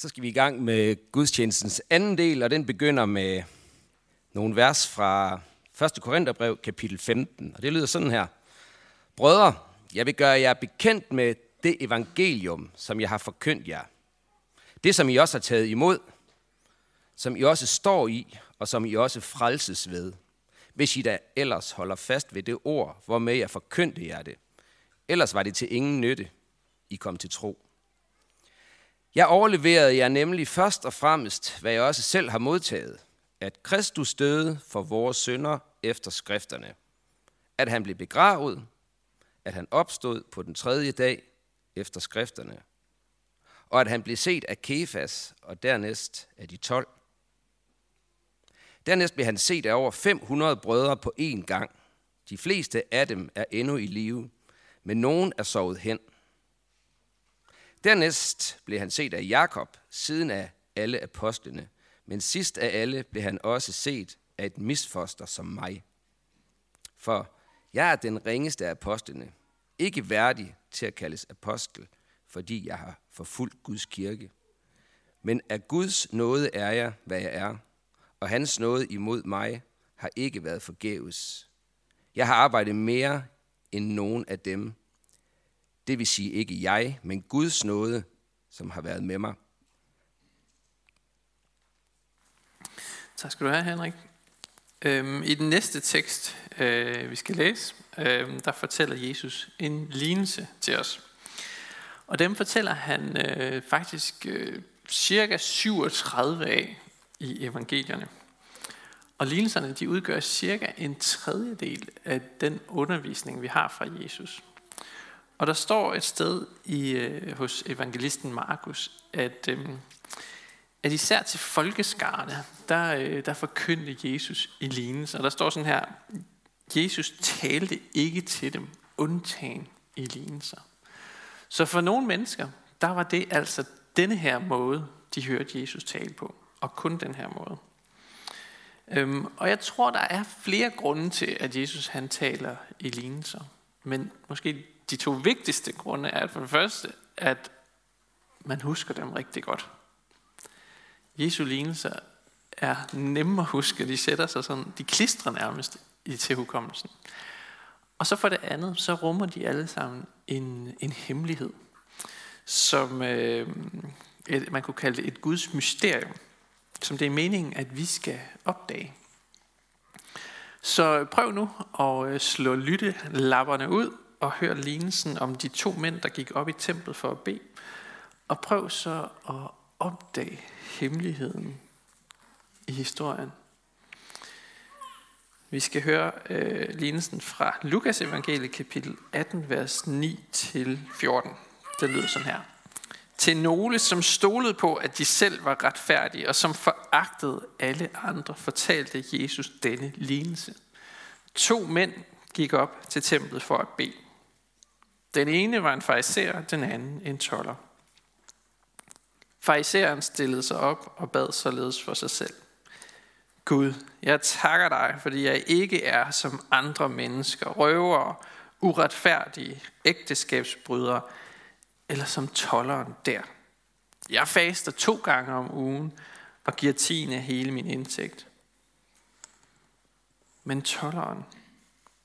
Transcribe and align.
Så 0.00 0.08
skal 0.08 0.22
vi 0.22 0.28
i 0.28 0.32
gang 0.32 0.64
med 0.64 0.96
gudstjenestens 1.12 1.82
anden 1.90 2.18
del, 2.18 2.42
og 2.42 2.50
den 2.50 2.66
begynder 2.66 3.06
med 3.06 3.42
nogle 4.32 4.56
vers 4.56 4.88
fra 4.88 5.40
1. 5.84 6.02
Korintherbrev, 6.02 6.56
kapitel 6.56 6.98
15. 6.98 7.52
Og 7.56 7.62
det 7.62 7.72
lyder 7.72 7.86
sådan 7.86 8.10
her. 8.10 8.26
Brødre, 9.16 9.54
jeg 9.94 10.06
vil 10.06 10.14
gøre 10.14 10.40
jer 10.40 10.54
bekendt 10.54 11.12
med 11.12 11.34
det 11.62 11.76
evangelium, 11.80 12.70
som 12.76 13.00
jeg 13.00 13.08
har 13.08 13.18
forkyndt 13.18 13.68
jer. 13.68 13.82
Det, 14.84 14.94
som 14.94 15.08
I 15.08 15.16
også 15.16 15.38
har 15.38 15.42
taget 15.42 15.66
imod, 15.66 15.98
som 17.16 17.36
I 17.36 17.42
også 17.42 17.66
står 17.66 18.08
i, 18.08 18.38
og 18.58 18.68
som 18.68 18.84
I 18.84 18.94
også 18.94 19.20
frelses 19.20 19.90
ved. 19.90 20.12
Hvis 20.74 20.96
I 20.96 21.02
da 21.02 21.18
ellers 21.36 21.70
holder 21.70 21.96
fast 21.96 22.34
ved 22.34 22.42
det 22.42 22.58
ord, 22.64 23.02
hvormed 23.06 23.34
jeg 23.34 23.50
forkyndte 23.50 24.06
jer 24.06 24.22
det. 24.22 24.34
Ellers 25.08 25.34
var 25.34 25.42
det 25.42 25.54
til 25.54 25.74
ingen 25.74 26.00
nytte, 26.00 26.28
I 26.90 26.96
kom 26.96 27.16
til 27.16 27.30
tro. 27.30 27.67
Jeg 29.18 29.26
overleverede 29.26 29.96
jer 29.96 30.08
nemlig 30.08 30.48
først 30.48 30.84
og 30.84 30.92
fremmest, 30.92 31.60
hvad 31.60 31.72
jeg 31.72 31.82
også 31.82 32.02
selv 32.02 32.30
har 32.30 32.38
modtaget, 32.38 33.04
at 33.40 33.62
Kristus 33.62 34.14
døde 34.14 34.58
for 34.68 34.82
vores 34.82 35.16
synder 35.16 35.58
efter 35.82 36.10
skrifterne, 36.10 36.74
at 37.58 37.68
han 37.68 37.82
blev 37.82 37.96
begravet, 37.96 38.66
at 39.44 39.54
han 39.54 39.68
opstod 39.70 40.22
på 40.32 40.42
den 40.42 40.54
tredje 40.54 40.92
dag 40.92 41.22
efter 41.76 42.00
skrifterne, 42.00 42.62
og 43.68 43.80
at 43.80 43.88
han 43.88 44.02
blev 44.02 44.16
set 44.16 44.44
af 44.44 44.62
Kefas 44.62 45.34
og 45.42 45.62
dernæst 45.62 46.28
af 46.36 46.48
de 46.48 46.56
tolv. 46.56 46.88
Dernæst 48.86 49.14
blev 49.14 49.24
han 49.24 49.38
set 49.38 49.66
af 49.66 49.74
over 49.74 49.90
500 49.90 50.56
brødre 50.56 50.96
på 50.96 51.12
én 51.20 51.42
gang. 51.42 51.70
De 52.30 52.38
fleste 52.38 52.94
af 52.94 53.08
dem 53.08 53.30
er 53.34 53.44
endnu 53.50 53.76
i 53.76 53.86
live, 53.86 54.30
men 54.84 55.00
nogen 55.00 55.32
er 55.38 55.42
sovet 55.42 55.78
hen– 55.78 55.98
Dernæst 57.84 58.60
blev 58.64 58.78
han 58.78 58.90
set 58.90 59.14
af 59.14 59.26
Jakob, 59.28 59.76
siden 59.90 60.30
af 60.30 60.50
alle 60.76 61.02
apostlene. 61.02 61.68
Men 62.06 62.20
sidst 62.20 62.58
af 62.58 62.80
alle 62.80 63.04
blev 63.04 63.22
han 63.22 63.38
også 63.42 63.72
set 63.72 64.18
af 64.38 64.46
et 64.46 64.58
misfoster 64.58 65.26
som 65.26 65.46
mig. 65.46 65.84
For 66.96 67.34
jeg 67.72 67.92
er 67.92 67.96
den 67.96 68.26
ringeste 68.26 68.66
af 68.66 68.70
apostlene, 68.70 69.32
ikke 69.78 70.10
værdig 70.10 70.56
til 70.70 70.86
at 70.86 70.94
kaldes 70.94 71.26
apostel, 71.30 71.88
fordi 72.26 72.66
jeg 72.66 72.78
har 72.78 73.00
forfulgt 73.10 73.62
Guds 73.62 73.86
kirke. 73.86 74.30
Men 75.22 75.40
af 75.48 75.68
Guds 75.68 76.12
nåde 76.12 76.50
er 76.54 76.70
jeg, 76.70 76.92
hvad 77.04 77.20
jeg 77.20 77.34
er, 77.34 77.56
og 78.20 78.28
hans 78.28 78.60
nåde 78.60 78.86
imod 78.86 79.22
mig 79.22 79.62
har 79.94 80.10
ikke 80.16 80.44
været 80.44 80.62
forgæves. 80.62 81.50
Jeg 82.14 82.26
har 82.26 82.34
arbejdet 82.34 82.76
mere 82.76 83.24
end 83.72 83.92
nogen 83.92 84.24
af 84.28 84.40
dem, 84.40 84.74
det 85.88 85.98
vil 85.98 86.06
sige 86.06 86.30
ikke 86.30 86.62
jeg, 86.62 86.98
men 87.02 87.22
Guds 87.22 87.64
nåde, 87.64 88.04
som 88.50 88.70
har 88.70 88.80
været 88.80 89.02
med 89.02 89.18
mig. 89.18 89.34
Tak 93.16 93.32
skal 93.32 93.46
du 93.46 93.50
have, 93.50 93.64
Henrik. 93.64 93.92
Øhm, 94.82 95.22
I 95.22 95.34
den 95.34 95.48
næste 95.48 95.80
tekst, 95.80 96.36
øh, 96.58 97.10
vi 97.10 97.16
skal 97.16 97.36
læse, 97.36 97.74
øh, 97.98 98.40
der 98.44 98.52
fortæller 98.52 98.96
Jesus 98.96 99.50
en 99.58 99.88
lignelse 99.90 100.48
til 100.60 100.78
os. 100.78 101.04
Og 102.06 102.18
dem 102.18 102.34
fortæller 102.34 102.74
han 102.74 103.26
øh, 103.26 103.62
faktisk 103.62 104.26
øh, 104.26 104.62
cirka 104.88 105.36
37 105.36 106.46
af 106.46 106.80
i 107.18 107.44
evangelierne. 107.44 108.08
Og 109.18 109.26
lignelserne 109.26 109.72
de 109.72 109.88
udgør 109.88 110.20
cirka 110.20 110.72
en 110.76 110.94
tredjedel 110.94 111.88
af 112.04 112.20
den 112.40 112.60
undervisning, 112.68 113.42
vi 113.42 113.46
har 113.46 113.68
fra 113.68 113.86
Jesus. 114.02 114.42
Og 115.38 115.46
der 115.46 115.52
står 115.52 115.94
et 115.94 116.04
sted 116.04 116.46
i, 116.64 116.90
øh, 116.90 117.36
hos 117.36 117.62
evangelisten 117.66 118.32
Markus, 118.32 118.90
at, 119.12 119.48
øh, 119.48 119.68
at 120.82 120.92
især 120.92 121.22
til 121.22 121.38
folkeskarne, 121.38 122.44
der, 122.68 122.94
øh, 122.94 123.24
der 123.24 123.34
forkyndte 123.34 124.12
Jesus 124.12 124.56
i 124.60 124.66
lignelse. 124.66 125.18
Og 125.18 125.24
der 125.24 125.30
står 125.30 125.50
sådan 125.50 125.66
her, 125.66 125.84
Jesus 126.76 127.12
talte 127.20 127.80
ikke 127.94 128.20
til 128.20 128.52
dem, 128.52 128.68
undtagen 128.96 129.68
i 129.96 130.04
lignelser. 130.04 130.58
Så 131.48 131.64
for 131.64 131.80
nogle 131.80 132.06
mennesker, 132.06 132.48
der 132.80 132.88
var 132.88 133.02
det 133.02 133.26
altså 133.30 133.64
denne 133.96 134.16
her 134.16 134.38
måde, 134.38 134.86
de 135.14 135.26
hørte 135.26 135.60
Jesus 135.60 135.84
tale 135.84 136.12
på. 136.12 136.34
Og 136.60 136.76
kun 136.76 136.96
den 136.96 137.14
her 137.14 137.28
måde. 137.28 137.58
Øhm, 138.90 139.26
og 139.36 139.48
jeg 139.48 139.60
tror, 139.60 139.90
der 139.90 139.98
er 139.98 140.22
flere 140.22 140.70
grunde 140.70 141.10
til, 141.10 141.36
at 141.40 141.56
Jesus 141.56 141.86
han 141.86 142.08
taler 142.08 142.56
i 142.80 142.88
lignelser. 142.88 143.40
Men 143.84 144.12
måske 144.28 144.66
de 144.90 144.96
to 144.96 145.10
vigtigste 145.10 145.72
grunde 145.72 146.08
er 146.08 146.26
for 146.26 146.40
det 146.40 146.50
første, 146.50 146.92
at 147.16 147.50
man 148.44 148.60
husker 148.60 148.94
dem 148.94 149.12
rigtig 149.12 149.42
godt. 149.42 149.68
Jesu 151.18 151.44
lignelser 151.44 151.92
er 152.52 152.76
nemme 152.92 153.42
at 153.42 153.48
huske. 153.48 153.88
De 153.88 153.96
sætter 153.96 154.26
sig 154.26 154.44
sådan, 154.44 154.72
de 154.78 154.84
klistrer 154.84 155.32
nærmest 155.32 155.76
i 156.04 156.16
til 156.16 156.36
hukommelsen. 156.36 156.90
Og 157.98 158.06
så 158.06 158.16
for 158.16 158.28
det 158.28 158.38
andet, 158.42 158.80
så 158.80 158.94
rummer 158.94 159.26
de 159.26 159.46
alle 159.46 159.66
sammen 159.66 160.06
en, 160.26 160.74
en 160.80 160.92
hemmelighed, 160.92 161.50
som 162.44 163.02
øh, 163.02 163.48
et, 164.26 164.52
man 164.52 164.62
kunne 164.62 164.74
kalde 164.74 165.02
et 165.02 165.20
Guds 165.20 165.54
mysterium, 165.54 166.12
som 166.82 166.98
det 166.98 167.06
er 167.06 167.10
meningen, 167.10 167.56
at 167.56 167.76
vi 167.76 167.84
skal 167.84 168.20
opdage. 168.44 168.94
Så 170.62 171.04
prøv 171.04 171.32
nu 171.32 171.50
at 171.80 172.22
slå 172.22 172.54
slå 172.54 172.54
lyttelapperne 172.54 173.70
ud 173.70 173.92
og 174.20 174.32
hør 174.32 174.54
lignelsen 174.54 175.18
om 175.18 175.34
de 175.34 175.48
to 175.48 175.72
mænd, 175.72 176.00
der 176.00 176.08
gik 176.08 176.30
op 176.34 176.48
i 176.48 176.52
templet 176.52 176.96
for 176.96 177.10
at 177.10 177.20
bede. 177.20 177.40
Og 178.28 178.40
prøv 178.40 178.70
så 178.70 179.08
at 179.28 179.50
opdage 179.78 180.40
hemmeligheden 180.80 181.60
i 182.66 182.72
historien. 182.72 183.32
Vi 185.50 185.60
skal 185.60 185.82
høre 185.82 186.12
øh, 186.30 186.68
lignelsen 186.68 187.20
fra 187.20 187.58
Lukas 187.62 188.00
evangelie 188.00 188.48
kapitel 188.48 188.96
18, 189.12 189.50
vers 189.50 189.82
9-14. 189.82 189.88
Det 191.80 191.90
lyder 191.90 192.06
sådan 192.06 192.28
her. 192.28 192.40
Til 193.18 193.36
nogle, 193.36 193.78
som 193.78 194.02
stolede 194.02 194.54
på, 194.54 194.74
at 194.74 194.98
de 194.98 195.04
selv 195.04 195.44
var 195.44 195.64
retfærdige, 195.64 196.28
og 196.28 196.34
som 196.34 196.54
foragtede 196.54 197.46
alle 197.58 197.90
andre, 197.94 198.34
fortalte 198.34 199.04
Jesus 199.12 199.50
denne 199.62 199.92
lignelse. 199.96 200.54
To 201.34 201.60
mænd 201.60 201.92
gik 202.34 202.52
op 202.52 202.76
til 202.88 203.02
templet 203.02 203.42
for 203.42 203.56
at 203.56 203.68
bede. 203.68 203.92
Den 205.18 205.28
ene 205.28 205.62
var 205.62 205.72
en 205.72 205.82
fariser, 205.82 206.40
den 206.40 206.62
anden 206.62 207.02
en 207.04 207.18
toller. 207.18 207.54
Fariseren 209.40 210.02
stillede 210.02 210.42
sig 210.42 210.58
op 210.58 210.94
og 210.96 211.10
bad 211.10 211.32
således 211.32 211.82
for 211.82 211.94
sig 211.94 212.10
selv. 212.10 212.34
Gud, 213.44 213.74
jeg 214.02 214.20
takker 214.22 214.68
dig, 214.68 214.96
fordi 215.02 215.24
jeg 215.24 215.44
ikke 215.46 215.84
er 215.84 216.10
som 216.10 216.46
andre 216.50 216.88
mennesker, 216.88 217.50
røvere, 217.50 218.14
uretfærdige, 218.60 219.62
ægteskabsbrydere, 219.84 221.00
eller 221.88 222.04
som 222.04 222.28
tolleren 222.28 222.94
der. 223.06 223.22
Jeg 224.10 224.28
faster 224.28 224.72
to 224.72 224.94
gange 224.94 225.32
om 225.32 225.54
ugen 225.54 225.98
og 226.44 226.56
giver 226.56 226.72
tiende 226.72 227.16
af 227.16 227.22
hele 227.22 227.52
min 227.52 227.66
indtægt. 227.66 228.26
Men 230.44 230.62
tolleren 230.62 231.24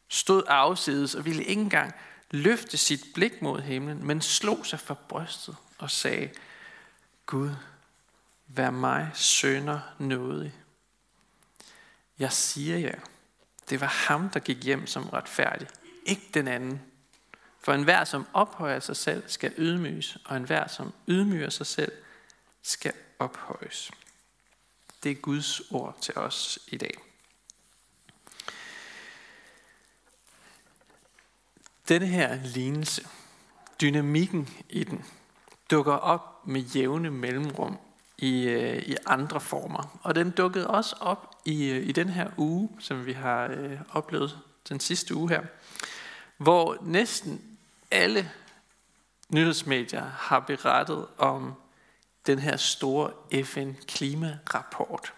stod 0.07 0.43
afsides 0.47 1.15
og 1.15 1.25
ville 1.25 1.43
ikke 1.43 1.61
engang 1.61 1.93
løfte 2.33 2.77
sit 2.77 3.01
blik 3.13 3.41
mod 3.41 3.61
himlen, 3.61 4.07
men 4.07 4.21
slog 4.21 4.65
sig 4.65 4.79
for 4.79 4.93
brystet 4.93 5.55
og 5.77 5.91
sagde, 5.91 6.29
Gud, 7.25 7.51
vær 8.47 8.69
mig 8.69 9.11
sønder 9.13 9.79
nådig. 9.99 10.53
Jeg 12.19 12.31
siger 12.31 12.77
jer, 12.77 12.99
det 13.69 13.81
var 13.81 13.87
ham, 13.87 14.29
der 14.29 14.39
gik 14.39 14.63
hjem 14.63 14.87
som 14.87 15.09
retfærdig, 15.09 15.67
ikke 16.05 16.29
den 16.33 16.47
anden. 16.47 16.81
For 17.59 17.73
enhver, 17.73 18.03
som 18.03 18.27
ophøjer 18.33 18.79
sig 18.79 18.97
selv, 18.97 19.23
skal 19.27 19.53
ydmyges, 19.57 20.17
og 20.25 20.37
enhver, 20.37 20.67
som 20.67 20.93
ydmyger 21.07 21.49
sig 21.49 21.65
selv, 21.65 21.91
skal 22.61 22.93
ophøjes. 23.19 23.91
Det 25.03 25.11
er 25.11 25.15
Guds 25.15 25.61
ord 25.71 25.97
til 26.01 26.17
os 26.17 26.59
i 26.67 26.77
dag. 26.77 27.12
Denne 31.89 32.07
her 32.07 32.39
lignelse, 32.43 33.07
dynamikken 33.81 34.49
i 34.69 34.83
den, 34.83 35.05
dukker 35.71 35.93
op 35.93 36.47
med 36.47 36.61
jævne 36.61 37.11
mellemrum 37.11 37.77
i, 38.17 38.43
øh, 38.43 38.83
i 38.83 38.95
andre 39.05 39.41
former. 39.41 39.99
Og 40.03 40.15
den 40.15 40.31
dukkede 40.31 40.67
også 40.67 40.95
op 40.99 41.35
i, 41.45 41.65
øh, 41.65 41.87
i 41.87 41.91
den 41.91 42.09
her 42.09 42.29
uge, 42.37 42.69
som 42.79 43.05
vi 43.05 43.13
har 43.13 43.47
øh, 43.47 43.79
oplevet 43.91 44.39
den 44.69 44.79
sidste 44.79 45.15
uge 45.15 45.29
her, 45.29 45.41
hvor 46.37 46.77
næsten 46.81 47.41
alle 47.91 48.31
nyhedsmedier 49.29 50.05
har 50.05 50.39
berettet 50.39 51.07
om 51.17 51.53
den 52.25 52.39
her 52.39 52.57
store 52.57 53.11
FN-klimarapport. 53.43 55.13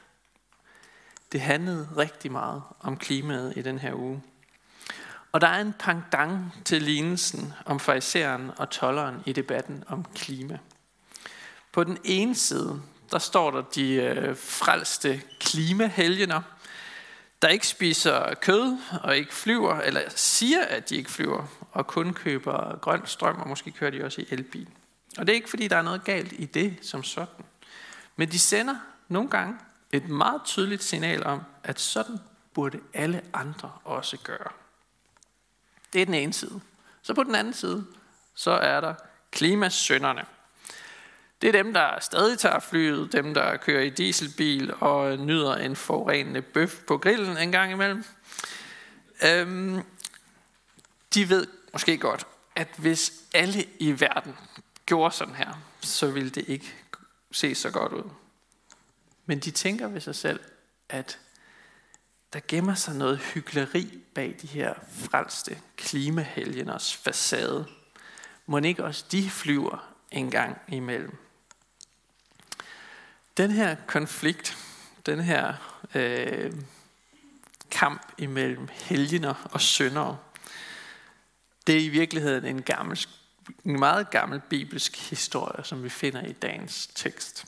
Det 1.32 1.42
handlede 1.42 1.90
rigtig 1.98 2.32
meget 2.32 2.64
om 2.80 2.98
klimaet 2.98 3.58
i 3.58 3.62
den 3.62 3.80
her 3.80 3.94
uge. 3.94 4.22
Og 5.36 5.42
der 5.42 5.48
er 5.48 5.62
en 5.62 5.74
pangdang 5.80 6.54
til 6.66 6.82
lignelsen 6.82 7.54
om 7.66 7.80
fariseren 7.80 8.52
og 8.58 8.70
tolleren 8.70 9.24
i 9.26 9.34
debatten 9.34 9.84
om 9.88 10.06
klima. 10.16 10.58
På 11.72 11.84
den 11.84 11.98
ene 12.04 12.36
side, 12.36 12.82
der 13.12 13.20
står 13.20 13.52
der 13.52 13.62
de 13.62 13.94
øh, 13.94 14.38
frelste 14.38 15.22
klimahelgener, 15.40 16.42
der 17.42 17.48
ikke 17.48 17.68
spiser 17.68 18.34
kød 18.34 18.78
og 19.04 19.18
ikke 19.18 19.34
flyver, 19.34 19.80
eller 19.80 20.02
siger, 20.10 20.62
at 20.62 20.90
de 20.90 20.96
ikke 20.96 21.12
flyver, 21.12 21.44
og 21.72 21.88
kun 21.88 22.14
køber 22.14 22.78
grøn 22.80 23.02
strøm, 23.06 23.40
og 23.40 23.48
måske 23.48 23.72
kører 23.72 23.92
de 23.92 24.04
også 24.04 24.22
i 24.22 24.26
elbil. 24.30 24.70
Og 25.18 25.28
det 25.28 25.34
er 25.34 25.36
ikke, 25.36 25.50
fordi 25.50 25.68
der 25.68 25.78
er 25.78 25.82
noget 25.82 26.04
galt 26.04 26.34
i 26.38 26.46
det 26.46 26.78
som 26.82 27.04
sådan. 27.04 27.46
Men 28.16 28.32
de 28.32 28.40
sender 28.40 28.76
nogle 29.08 29.30
gange 29.30 29.58
et 29.92 30.10
meget 30.10 30.42
tydeligt 30.46 30.84
signal 30.84 31.26
om, 31.26 31.42
at 31.64 31.80
sådan 31.80 32.18
burde 32.54 32.80
alle 32.94 33.22
andre 33.34 33.72
også 33.84 34.18
gøre. 34.18 34.65
Det 35.96 36.02
er 36.02 36.06
den 36.06 36.14
ene 36.14 36.34
side. 36.34 36.62
Så 37.02 37.14
på 37.14 37.24
den 37.24 37.36
anden 37.36 37.54
side, 37.54 37.86
så 38.34 38.52
er 38.52 38.82
der 38.82 38.94
klimasønderne. 39.32 40.26
Det 41.42 41.48
er 41.48 41.52
dem, 41.52 41.74
der 41.74 42.00
stadig 42.00 42.40
tager 42.40 42.60
flyet, 42.60 43.12
dem, 43.12 43.34
der 43.34 43.58
kører 43.58 43.82
i 43.82 43.90
dieselbil 43.90 44.74
og 44.80 45.18
nyder 45.18 45.56
en 45.56 45.76
forurenende 45.76 46.42
bøf 46.42 46.80
på 46.88 46.98
grillen 46.98 47.38
en 47.38 47.52
gang 47.52 47.72
imellem. 47.72 48.04
Øhm, 49.26 49.82
de 51.14 51.30
ved 51.30 51.48
måske 51.74 51.98
godt, 51.98 52.28
at 52.56 52.68
hvis 52.78 53.14
alle 53.34 53.66
i 53.80 54.00
verden 54.02 54.36
gjorde 54.86 55.16
sådan 55.16 55.36
her, 55.36 55.62
så 55.82 56.08
ville 56.08 56.30
det 56.30 56.44
ikke 56.48 56.74
se 57.32 57.56
så 57.56 57.72
godt 57.72 57.94
ud. 57.94 58.10
Men 59.26 59.40
de 59.40 59.52
tænker 59.52 59.88
ved 59.88 60.02
sig 60.02 60.16
selv, 60.16 60.40
at 60.90 61.20
der 62.36 62.42
gemmer 62.48 62.74
sig 62.76 62.96
noget 62.96 63.20
hyggeleri 63.20 64.00
bag 64.14 64.36
de 64.42 64.48
her 64.48 64.74
frelste 64.92 65.58
klimahelgeners 65.78 66.96
facade. 66.96 67.68
Må 68.46 68.58
ikke 68.58 68.84
også 68.84 69.06
de 69.12 69.30
flyver 69.30 69.94
en 70.12 70.32
gang 70.32 70.58
imellem? 70.68 71.18
Den 73.38 73.52
her 73.52 73.76
konflikt, 73.88 74.58
den 75.06 75.20
her 75.20 75.54
øh, 75.96 76.54
kamp 77.72 78.12
imellem 78.18 78.68
helgener 78.72 79.50
og 79.52 79.62
syndere, 79.62 80.18
det 81.68 81.76
er 81.76 81.82
i 81.82 81.90
virkeligheden 81.90 82.46
en, 82.46 82.62
gammel, 82.62 83.08
en 83.66 83.80
meget 83.80 84.10
gammel 84.10 84.42
bibelsk 84.50 85.10
historie, 85.10 85.64
som 85.64 85.84
vi 85.84 85.90
finder 85.90 86.26
i 86.26 86.34
dagens 86.34 86.88
tekst. 86.88 87.46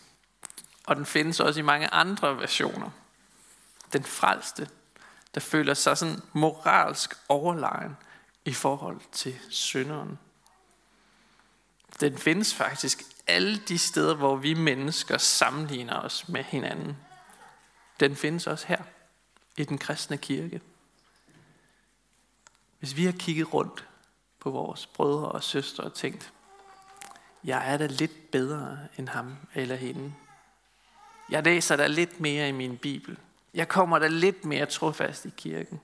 Og 0.85 0.95
den 0.95 1.05
findes 1.05 1.39
også 1.39 1.59
i 1.59 1.63
mange 1.63 1.87
andre 1.87 2.37
versioner. 2.37 2.89
Den 3.93 4.03
frelste, 4.03 4.67
der 5.37 5.41
føler 5.41 5.73
sig 5.73 5.97
sådan 5.97 6.21
moralsk 6.33 7.13
overlegen 7.29 7.97
i 8.45 8.53
forhold 8.53 9.01
til 9.11 9.39
synderen. 9.49 10.19
Den 11.99 12.17
findes 12.17 12.53
faktisk 12.53 13.03
alle 13.27 13.57
de 13.57 13.77
steder, 13.77 14.15
hvor 14.15 14.35
vi 14.35 14.53
mennesker 14.53 15.17
sammenligner 15.17 15.99
os 15.99 16.29
med 16.29 16.43
hinanden. 16.43 16.97
Den 17.99 18.15
findes 18.15 18.47
også 18.47 18.67
her, 18.67 18.83
i 19.57 19.63
den 19.63 19.77
kristne 19.77 20.17
kirke. 20.17 20.61
Hvis 22.79 22.95
vi 22.95 23.05
har 23.05 23.11
kigget 23.11 23.53
rundt 23.53 23.87
på 24.39 24.49
vores 24.51 24.85
brødre 24.85 25.29
og 25.29 25.43
søstre 25.43 25.83
og 25.83 25.93
tænkt, 25.93 26.33
jeg 27.43 27.73
er 27.73 27.77
da 27.77 27.85
lidt 27.85 28.31
bedre 28.31 28.79
end 28.97 29.09
ham 29.09 29.35
eller 29.53 29.75
hende. 29.75 30.13
Jeg 31.29 31.43
læser 31.43 31.75
da 31.75 31.87
lidt 31.87 32.19
mere 32.19 32.49
i 32.49 32.51
min 32.51 32.77
bibel. 32.77 33.17
Jeg 33.57 33.67
kommer 33.67 33.99
da 33.99 34.07
lidt 34.07 34.45
mere 34.45 34.65
trofast 34.65 35.25
i 35.25 35.29
kirken. 35.37 35.81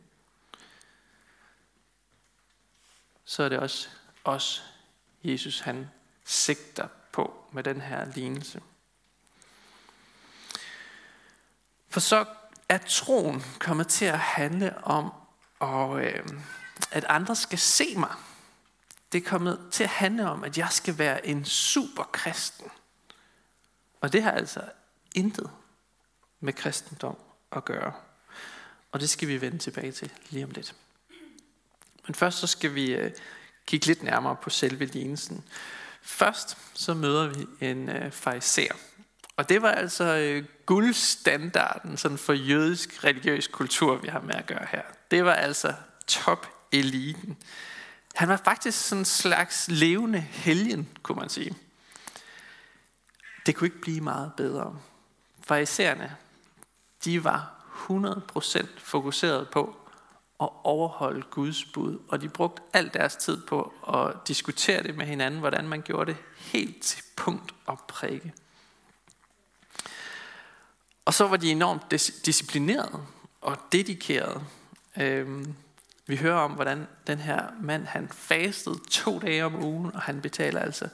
Så 3.26 3.44
er 3.44 3.50
det 3.50 3.60
også 3.60 3.90
os, 4.24 4.64
Jesus 5.24 5.60
han 5.60 5.90
sigter 6.26 6.88
på 7.12 7.46
med 7.52 7.64
den 7.64 7.82
her 7.82 8.06
lignelse. 8.06 8.62
For 11.90 12.00
så 12.00 12.26
er 12.70 12.78
troen 12.78 13.44
kommet 13.60 13.88
til 13.88 14.06
at 14.06 14.20
handle 14.20 14.84
om, 14.84 15.14
og, 15.60 16.02
øh, 16.06 16.30
at 16.92 17.04
andre 17.04 17.36
skal 17.36 17.60
se 17.60 17.96
mig. 17.96 18.16
Det 19.12 19.26
er 19.26 19.30
kommet 19.30 19.70
til 19.72 19.84
at 19.84 19.90
handle 19.90 20.30
om, 20.30 20.44
at 20.44 20.58
jeg 20.58 20.70
skal 20.72 20.98
være 20.98 21.28
en 21.28 21.46
super 21.46 22.04
kristen. 22.04 22.72
Og 24.02 24.14
det 24.14 24.24
har 24.24 24.32
altså 24.32 24.62
intet 25.16 25.52
med 26.40 26.54
kristendom 26.54 27.18
at 27.56 27.66
gøre. 27.66 27.94
Og 28.92 29.00
det 29.00 29.10
skal 29.10 29.28
vi 29.28 29.42
vende 29.42 29.58
tilbage 29.58 29.92
til 29.92 30.12
lige 30.30 30.46
om 30.46 30.52
lidt. 30.52 30.76
Men 32.08 32.16
først 32.16 32.38
så 32.38 32.48
skal 32.48 32.76
vi 32.76 32.94
øh, 32.94 33.12
kigge 33.66 33.86
lidt 33.88 34.04
nærmere 34.04 34.36
på 34.42 34.50
selve 34.50 34.86
lignelsen. 34.86 35.44
Først 36.02 36.58
så 36.74 36.94
møder 36.94 37.28
vi 37.28 37.68
en 37.68 37.90
øh, 37.90 38.12
fariser. 38.12 38.74
Og 39.38 39.50
det 39.50 39.62
var 39.62 39.72
altså 39.72 40.04
øh, 40.04 40.46
guldstandarden 40.66 41.98
sådan 41.98 42.18
for 42.18 42.34
jødisk 42.34 43.04
religiøs 43.04 43.48
kultur, 43.48 43.96
vi 43.96 44.08
har 44.08 44.22
med 44.22 44.36
at 44.36 44.46
gøre 44.46 44.68
her. 44.72 44.82
Det 45.12 45.26
var 45.26 45.34
altså 45.34 45.74
top 46.08 46.48
eliten. 46.72 47.38
Han 48.16 48.30
var 48.30 48.38
faktisk 48.38 48.88
sådan 48.88 49.02
en 49.02 49.06
slags 49.06 49.68
levende 49.68 50.20
helgen, 50.20 50.90
kunne 51.04 51.20
man 51.20 51.30
sige. 51.30 51.56
Det 53.46 53.56
kunne 53.56 53.68
ikke 53.68 53.82
blive 53.82 54.02
meget 54.02 54.32
bedre. 54.38 54.80
Farisæerne, 55.48 56.16
de 57.06 57.24
var 57.24 57.54
100% 57.90 58.68
fokuseret 58.78 59.50
på 59.50 59.76
at 60.42 60.50
overholde 60.64 61.22
Guds 61.32 61.66
bud. 61.66 62.00
Og 62.08 62.22
de 62.22 62.30
brugte 62.30 62.62
al 62.74 62.92
deres 62.94 63.16
tid 63.16 63.42
på 63.48 63.74
at 63.94 64.28
diskutere 64.28 64.84
det 64.84 64.98
med 64.98 65.06
hinanden, 65.06 65.40
hvordan 65.40 65.68
man 65.68 65.82
gjorde 65.82 66.12
det 66.12 66.18
helt 66.38 66.84
til 66.84 67.04
punkt 67.16 67.54
og 67.66 67.80
prikke. 67.88 68.34
Og 71.06 71.14
så 71.14 71.28
var 71.28 71.38
de 71.38 71.52
enormt 71.52 71.92
disciplinerede 72.26 73.06
og 73.42 73.58
dedikerede. 73.72 74.44
Øhm, 74.98 75.56
vi 76.08 76.16
hører 76.16 76.40
om, 76.40 76.52
hvordan 76.52 76.88
den 77.08 77.20
her 77.20 77.48
mand, 77.62 77.86
han 77.86 78.10
fastede 78.10 78.80
to 78.90 79.20
dage 79.20 79.46
om 79.46 79.64
ugen, 79.64 79.96
og 79.96 80.02
han 80.02 80.22
betaler 80.22 80.60
altså 80.60 80.90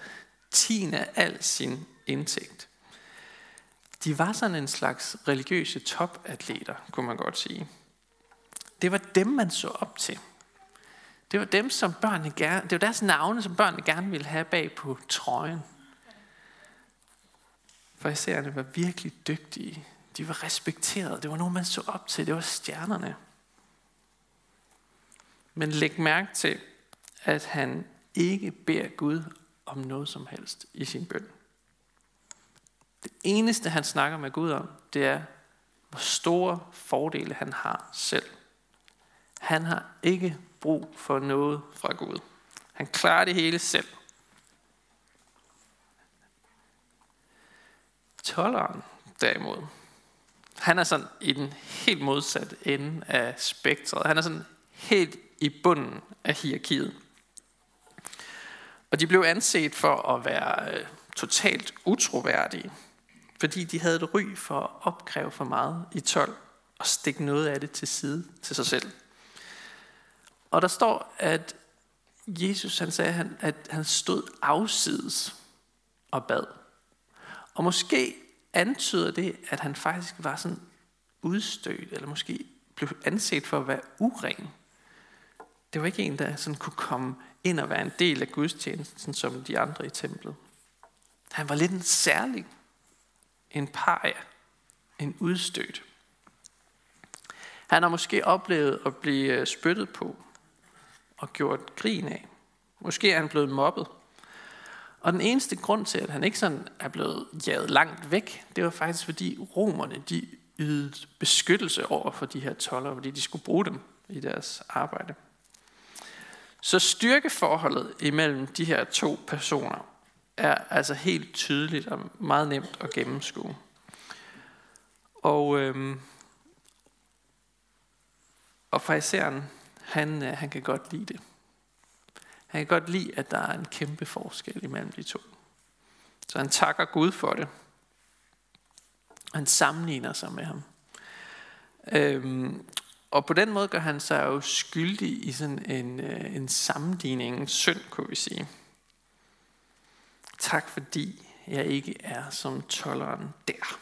tiende 0.51 0.97
af 0.97 1.09
al 1.15 1.43
sin 1.43 1.85
indtægt. 2.07 2.68
De 4.03 4.19
var 4.19 4.33
sådan 4.33 4.55
en 4.55 4.67
slags 4.67 5.17
religiøse 5.27 5.79
topatleter, 5.79 6.75
kunne 6.91 7.05
man 7.05 7.17
godt 7.17 7.37
sige. 7.37 7.67
Det 8.81 8.91
var 8.91 8.97
dem, 8.97 9.27
man 9.27 9.51
så 9.51 9.67
op 9.67 9.97
til. 9.97 10.19
Det 11.31 11.39
var 11.39 11.45
dem, 11.45 11.69
som 11.69 11.93
børnene 12.01 12.33
gerne, 12.35 12.61
det 12.61 12.71
var 12.71 12.77
deres 12.77 13.01
navne, 13.01 13.41
som 13.41 13.55
børnene 13.55 13.83
gerne 13.83 14.11
ville 14.11 14.25
have 14.25 14.45
bag 14.45 14.75
på 14.75 14.99
trøjen. 15.09 15.59
Farisæerne 17.95 18.55
var 18.55 18.61
virkelig 18.61 19.13
dygtige. 19.27 19.85
De 20.17 20.27
var 20.27 20.43
respekterede. 20.43 21.21
Det 21.21 21.29
var 21.29 21.37
nogen, 21.37 21.53
man 21.53 21.65
så 21.65 21.83
op 21.87 22.07
til. 22.07 22.27
Det 22.27 22.35
var 22.35 22.41
stjernerne. 22.41 23.15
Men 25.53 25.71
læg 25.71 25.99
mærke 25.99 26.27
til, 26.33 26.59
at 27.23 27.45
han 27.45 27.87
ikke 28.15 28.51
beder 28.51 28.87
Gud 28.87 29.23
om 29.65 29.77
noget 29.77 30.09
som 30.09 30.27
helst 30.31 30.65
i 30.73 30.85
sin 30.85 31.05
bøn. 31.05 31.27
Det 33.03 33.11
eneste, 33.23 33.69
han 33.69 33.83
snakker 33.83 34.17
med 34.17 34.31
Gud 34.31 34.51
om, 34.51 34.69
det 34.93 35.05
er, 35.05 35.21
hvor 35.89 35.99
store 35.99 36.59
fordele 36.71 37.33
han 37.33 37.53
har 37.53 37.89
selv. 37.93 38.29
Han 39.39 39.65
har 39.65 39.85
ikke 40.03 40.37
brug 40.59 40.93
for 40.97 41.19
noget 41.19 41.61
fra 41.75 41.93
Gud. 41.93 42.19
Han 42.73 42.87
klarer 42.87 43.25
det 43.25 43.35
hele 43.35 43.59
selv. 43.59 43.87
Tolleren 48.23 48.83
derimod, 49.21 49.67
han 50.59 50.79
er 50.79 50.83
sådan 50.83 51.07
i 51.21 51.33
den 51.33 51.53
helt 51.63 52.01
modsatte 52.01 52.57
ende 52.61 53.05
af 53.07 53.35
spektret. 53.37 54.05
Han 54.05 54.17
er 54.17 54.21
sådan 54.21 54.45
helt 54.71 55.15
i 55.41 55.49
bunden 55.63 56.01
af 56.23 56.33
hierarkiet. 56.33 56.95
Og 58.91 58.99
de 58.99 59.07
blev 59.07 59.21
anset 59.21 59.75
for 59.75 60.15
at 60.15 60.25
være 60.25 60.73
øh, 60.73 60.85
totalt 61.15 61.73
utroværdige, 61.85 62.71
fordi 63.39 63.63
de 63.63 63.79
havde 63.79 63.95
et 63.95 64.13
ry 64.13 64.35
for 64.35 64.59
at 64.59 64.69
opkræve 64.81 65.31
for 65.31 65.45
meget 65.45 65.85
i 65.91 65.99
tolv 65.99 66.35
og 66.79 66.87
stikke 66.87 67.25
noget 67.25 67.47
af 67.47 67.59
det 67.59 67.71
til 67.71 67.87
side 67.87 68.25
til 68.41 68.55
sig 68.55 68.65
selv. 68.65 68.91
Og 70.51 70.61
der 70.61 70.67
står, 70.67 71.15
at 71.17 71.55
Jesus 72.27 72.79
han 72.79 72.91
sagde, 72.91 73.37
at 73.39 73.55
han 73.69 73.85
stod 73.85 74.23
afsides 74.41 75.35
og 76.11 76.25
bad. 76.25 76.43
Og 77.53 77.63
måske 77.63 78.15
antyder 78.53 79.11
det, 79.11 79.35
at 79.49 79.59
han 79.59 79.75
faktisk 79.75 80.15
var 80.17 80.35
sådan 80.35 80.59
udstødt, 81.21 81.93
eller 81.93 82.07
måske 82.07 82.45
blev 82.75 82.89
anset 83.05 83.47
for 83.47 83.59
at 83.59 83.67
være 83.67 83.81
uren. 83.99 84.47
Det 85.73 85.81
var 85.81 85.87
ikke 85.87 86.03
en, 86.03 86.19
der 86.19 86.35
sådan 86.35 86.59
kunne 86.59 86.75
komme 86.75 87.15
ind 87.43 87.59
og 87.59 87.69
være 87.69 87.81
en 87.81 87.91
del 87.99 88.21
af 88.21 88.31
gudstjenesten, 88.31 89.13
som 89.13 89.43
de 89.43 89.59
andre 89.59 89.85
i 89.85 89.89
templet. 89.89 90.35
Han 91.31 91.49
var 91.49 91.55
lidt 91.55 91.71
en 91.71 91.81
særlig, 91.81 92.45
en 93.51 93.67
paria, 93.67 94.17
en 94.99 95.15
udstødt. 95.19 95.83
Han 97.67 97.83
har 97.83 97.89
måske 97.89 98.25
oplevet 98.25 98.79
at 98.85 98.95
blive 98.95 99.33
øh, 99.33 99.47
spyttet 99.47 99.89
på, 99.89 100.15
og 101.17 101.33
gjort 101.33 101.75
grin 101.75 102.07
af. 102.07 102.27
Måske 102.79 103.11
er 103.11 103.19
han 103.19 103.29
blevet 103.29 103.49
mobbet. 103.49 103.87
Og 105.01 105.13
den 105.13 105.21
eneste 105.21 105.55
grund 105.55 105.85
til, 105.85 105.99
at 105.99 106.09
han 106.09 106.23
ikke 106.23 106.39
sådan 106.39 106.67
er 106.79 106.87
blevet 106.87 107.27
jaget 107.47 107.69
langt 107.69 108.11
væk, 108.11 108.45
det 108.55 108.63
var 108.63 108.69
faktisk 108.69 109.05
fordi 109.05 109.37
romerne, 109.55 110.03
de 110.09 110.27
ydede 110.59 110.93
beskyttelse 111.19 111.85
over 111.85 112.11
for 112.11 112.25
de 112.25 112.39
her 112.39 112.53
toller, 112.53 112.93
fordi 112.93 113.11
de 113.11 113.21
skulle 113.21 113.43
bruge 113.43 113.65
dem 113.65 113.79
i 114.09 114.19
deres 114.19 114.63
arbejde. 114.69 115.15
Så 116.61 116.79
styrkeforholdet 116.79 117.93
imellem 117.99 118.47
de 118.47 118.65
her 118.65 118.83
to 118.83 119.19
personer 119.27 119.85
er 120.39 120.55
altså 120.69 120.93
helt 120.93 121.33
tydeligt 121.33 121.87
og 121.87 122.09
meget 122.19 122.47
nemt 122.47 122.77
at 122.81 122.93
gennemskue. 122.93 123.55
Og, 125.15 125.59
øhm, 125.59 126.01
og 128.71 128.81
fraiseren, 128.81 129.43
han, 129.81 130.23
øh, 130.23 130.37
han 130.37 130.49
kan 130.49 130.61
godt 130.61 130.91
lide 130.91 131.05
det. 131.05 131.19
Han 132.47 132.59
kan 132.59 132.67
godt 132.67 132.89
lide, 132.89 133.11
at 133.17 133.31
der 133.31 133.37
er 133.37 133.53
en 133.53 133.65
kæmpe 133.65 134.05
forskel 134.05 134.63
imellem 134.63 134.91
de 134.91 135.03
to. 135.03 135.19
Så 136.27 136.37
han 136.37 136.49
takker 136.49 136.85
Gud 136.85 137.11
for 137.11 137.33
det. 137.33 137.47
Han 139.33 139.45
sammenligner 139.45 140.13
sig 140.13 140.31
med 140.31 140.43
ham. 140.43 140.63
Øhm, 141.91 142.65
og 143.11 143.25
på 143.25 143.33
den 143.33 143.51
måde 143.51 143.67
gør 143.67 143.79
han 143.79 143.99
sig 143.99 144.25
jo 144.25 144.41
skyldig 144.41 145.27
i 145.27 145.31
sådan 145.31 145.71
en, 145.71 145.99
øh, 145.99 146.35
en 146.35 146.47
sammenligning, 146.47 147.37
en 147.37 147.47
synd, 147.47 147.79
kunne 147.89 148.09
vi 148.09 148.15
sige. 148.15 148.47
Tak 150.49 150.69
fordi 150.69 151.27
jeg 151.47 151.65
ikke 151.65 151.95
er 152.03 152.29
som 152.29 152.61
tolleren 152.61 153.33
der. 153.47 153.79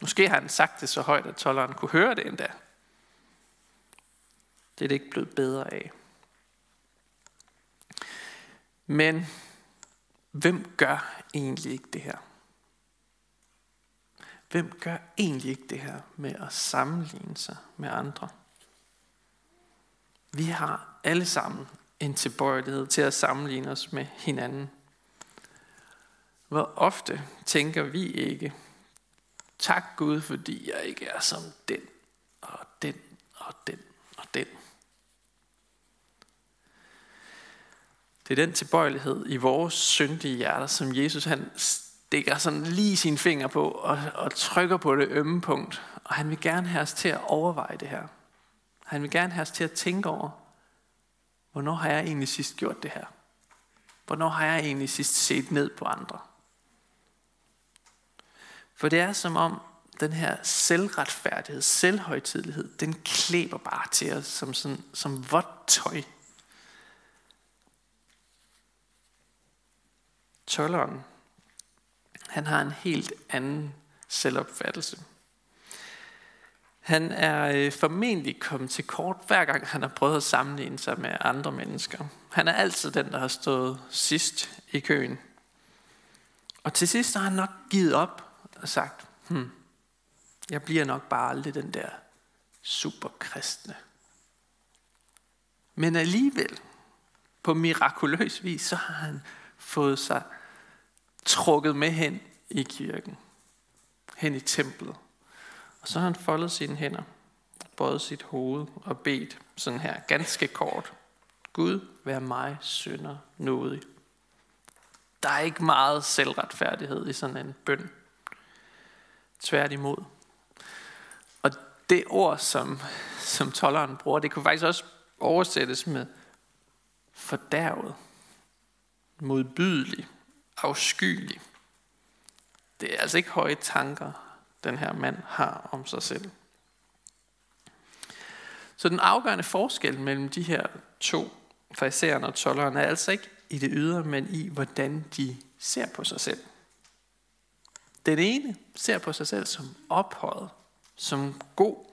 Måske 0.00 0.28
har 0.28 0.40
han 0.40 0.48
sagt 0.48 0.80
det 0.80 0.88
så 0.88 1.02
højt, 1.02 1.26
at 1.26 1.36
tolleren 1.36 1.74
kunne 1.74 1.90
høre 1.90 2.14
det 2.14 2.26
endda. 2.26 2.46
Det 4.78 4.84
er 4.84 4.88
det 4.88 4.92
ikke 4.92 5.10
blevet 5.10 5.34
bedre 5.34 5.72
af. 5.72 5.90
Men 8.86 9.26
hvem 10.30 10.74
gør 10.76 11.22
egentlig 11.34 11.72
ikke 11.72 11.88
det 11.92 12.00
her? 12.00 12.18
Hvem 14.50 14.78
gør 14.80 14.96
egentlig 15.18 15.50
ikke 15.50 15.66
det 15.70 15.80
her 15.80 16.00
med 16.16 16.34
at 16.34 16.52
sammenligne 16.52 17.36
sig 17.36 17.56
med 17.76 17.88
andre? 17.88 18.28
Vi 20.32 20.44
har 20.44 20.98
alle 21.04 21.26
sammen 21.26 21.68
en 22.00 22.14
tilbøjelighed 22.14 22.86
til 22.86 23.02
at 23.02 23.14
sammenligne 23.14 23.70
os 23.70 23.92
med 23.92 24.04
hinanden. 24.04 24.70
Hvor 26.48 26.72
ofte 26.76 27.22
tænker 27.46 27.82
vi 27.82 28.06
ikke, 28.06 28.52
tak 29.58 29.84
Gud, 29.96 30.20
fordi 30.20 30.70
jeg 30.70 30.84
ikke 30.84 31.06
er 31.06 31.20
som 31.20 31.42
den, 31.68 31.80
og 32.40 32.58
den, 32.82 32.94
og 33.34 33.54
den, 33.66 33.78
og 34.16 34.24
den. 34.34 34.46
Det 38.28 38.38
er 38.38 38.46
den 38.46 38.54
tilbøjelighed 38.54 39.24
i 39.28 39.36
vores 39.36 39.74
syndige 39.74 40.36
hjerter, 40.36 40.66
som 40.66 40.94
Jesus 40.94 41.24
han 41.24 41.50
stikker 41.56 42.36
sådan 42.36 42.62
lige 42.62 42.96
sin 42.96 43.18
finger 43.18 43.46
på 43.46 43.68
og, 43.68 43.98
og 44.14 44.34
trykker 44.34 44.76
på 44.76 44.96
det 44.96 45.08
ømme 45.08 45.40
punkt. 45.40 45.82
Og 46.04 46.14
han 46.14 46.30
vil 46.30 46.40
gerne 46.40 46.68
have 46.68 46.82
os 46.82 46.92
til 46.92 47.08
at 47.08 47.20
overveje 47.26 47.76
det 47.76 47.88
her. 47.88 48.06
Han 48.86 49.02
vil 49.02 49.10
gerne 49.10 49.32
have 49.32 49.42
os 49.42 49.50
til 49.50 49.64
at 49.64 49.72
tænke 49.72 50.08
over, 50.08 50.30
hvornår 51.52 51.74
har 51.74 51.90
jeg 51.90 52.00
egentlig 52.00 52.28
sidst 52.28 52.56
gjort 52.56 52.82
det 52.82 52.90
her? 52.90 53.04
Hvornår 54.06 54.28
har 54.28 54.46
jeg 54.46 54.58
egentlig 54.58 54.90
sidst 54.90 55.14
set 55.14 55.50
ned 55.50 55.70
på 55.70 55.84
andre? 55.84 56.18
For 58.84 58.88
det 58.88 59.00
er 59.00 59.12
som 59.12 59.36
om 59.36 59.60
den 60.00 60.12
her 60.12 60.36
selvretfærdighed, 60.42 61.62
selvhøjtidlighed, 61.62 62.68
den 62.80 62.92
klæber 63.04 63.58
bare 63.58 63.86
til 63.92 64.12
os 64.12 64.26
som, 64.26 64.54
sådan, 64.54 64.84
som 64.94 65.32
vådt 65.32 65.66
tøj. 65.66 66.02
Tolleren, 70.46 71.04
han 72.28 72.46
har 72.46 72.60
en 72.60 72.70
helt 72.70 73.12
anden 73.30 73.74
selvopfattelse. 74.08 74.98
Han 76.80 77.12
er 77.12 77.52
øh, 77.54 77.72
formentlig 77.72 78.40
kommet 78.40 78.70
til 78.70 78.86
kort, 78.86 79.16
hver 79.26 79.44
gang 79.44 79.66
han 79.66 79.82
har 79.82 79.88
prøvet 79.88 80.16
at 80.16 80.22
sammenligne 80.22 80.78
sig 80.78 81.00
med 81.00 81.16
andre 81.20 81.52
mennesker. 81.52 82.04
Han 82.32 82.48
er 82.48 82.52
altid 82.52 82.90
den, 82.90 83.12
der 83.12 83.18
har 83.18 83.28
stået 83.28 83.80
sidst 83.90 84.60
i 84.72 84.80
køen. 84.80 85.18
Og 86.62 86.74
til 86.74 86.88
sidst 86.88 87.14
har 87.14 87.22
han 87.22 87.32
nok 87.32 87.50
givet 87.70 87.94
op 87.94 88.33
og 88.64 88.68
sagt, 88.68 89.08
hmm, 89.28 89.50
jeg 90.50 90.62
bliver 90.62 90.84
nok 90.84 91.08
bare 91.08 91.30
aldrig 91.30 91.54
den 91.54 91.74
der 91.74 91.88
superkristne. 92.62 93.76
Men 95.74 95.96
alligevel, 95.96 96.60
på 97.42 97.54
mirakuløs 97.54 98.44
vis, 98.44 98.62
så 98.62 98.76
har 98.76 98.94
han 98.94 99.22
fået 99.56 99.98
sig 99.98 100.22
trukket 101.24 101.76
med 101.76 101.90
hen 101.90 102.20
i 102.50 102.62
kirken, 102.62 103.18
hen 104.16 104.34
i 104.34 104.40
templet. 104.40 104.96
Og 105.80 105.88
så 105.88 105.98
har 105.98 106.06
han 106.06 106.14
foldet 106.14 106.52
sine 106.52 106.76
hænder, 106.76 107.02
bøjet 107.76 108.00
sit 108.00 108.22
hoved 108.22 108.66
og 108.76 108.98
bedt 108.98 109.38
sådan 109.56 109.80
her 109.80 110.00
ganske 110.00 110.48
kort. 110.48 110.92
Gud, 111.52 111.88
vær 112.04 112.18
mig 112.18 112.56
synder 112.60 113.16
nådig. 113.38 113.82
Der 115.22 115.28
er 115.28 115.40
ikke 115.40 115.64
meget 115.64 116.04
selvretfærdighed 116.04 117.08
i 117.08 117.12
sådan 117.12 117.36
en 117.36 117.54
bøn. 117.64 117.90
Tværtimod. 119.40 120.04
Og 121.42 121.50
det 121.90 122.04
ord, 122.06 122.38
som, 122.38 122.80
som 123.18 123.52
tolleren 123.52 123.96
bruger, 123.96 124.18
det 124.18 124.30
kunne 124.30 124.42
faktisk 124.42 124.64
også 124.64 124.84
oversættes 125.20 125.86
med 125.86 126.06
fordærvet, 127.12 127.94
modbydelig, 129.20 130.08
afskyelig. 130.56 131.40
Det 132.80 132.94
er 132.94 133.00
altså 133.00 133.16
ikke 133.16 133.30
høje 133.30 133.54
tanker, 133.54 134.12
den 134.64 134.78
her 134.78 134.92
mand 134.92 135.16
har 135.26 135.68
om 135.72 135.86
sig 135.86 136.02
selv. 136.02 136.30
Så 138.76 138.88
den 138.88 139.00
afgørende 139.00 139.44
forskel 139.44 140.00
mellem 140.00 140.28
de 140.28 140.42
her 140.42 140.66
to, 141.00 141.32
farisæerne 141.74 142.26
og 142.26 142.34
tolleren, 142.34 142.76
er 142.76 142.82
altså 142.82 143.12
ikke 143.12 143.30
i 143.50 143.58
det 143.58 143.70
ydre, 143.72 144.04
men 144.04 144.26
i 144.30 144.48
hvordan 144.48 145.04
de 145.16 145.36
ser 145.58 145.86
på 145.94 146.04
sig 146.04 146.20
selv. 146.20 146.40
Den 148.06 148.18
ene 148.18 148.56
ser 148.74 148.98
på 148.98 149.12
sig 149.12 149.26
selv 149.26 149.46
som 149.46 149.76
ophøjet, 149.88 150.50
som 150.96 151.40
god, 151.56 151.86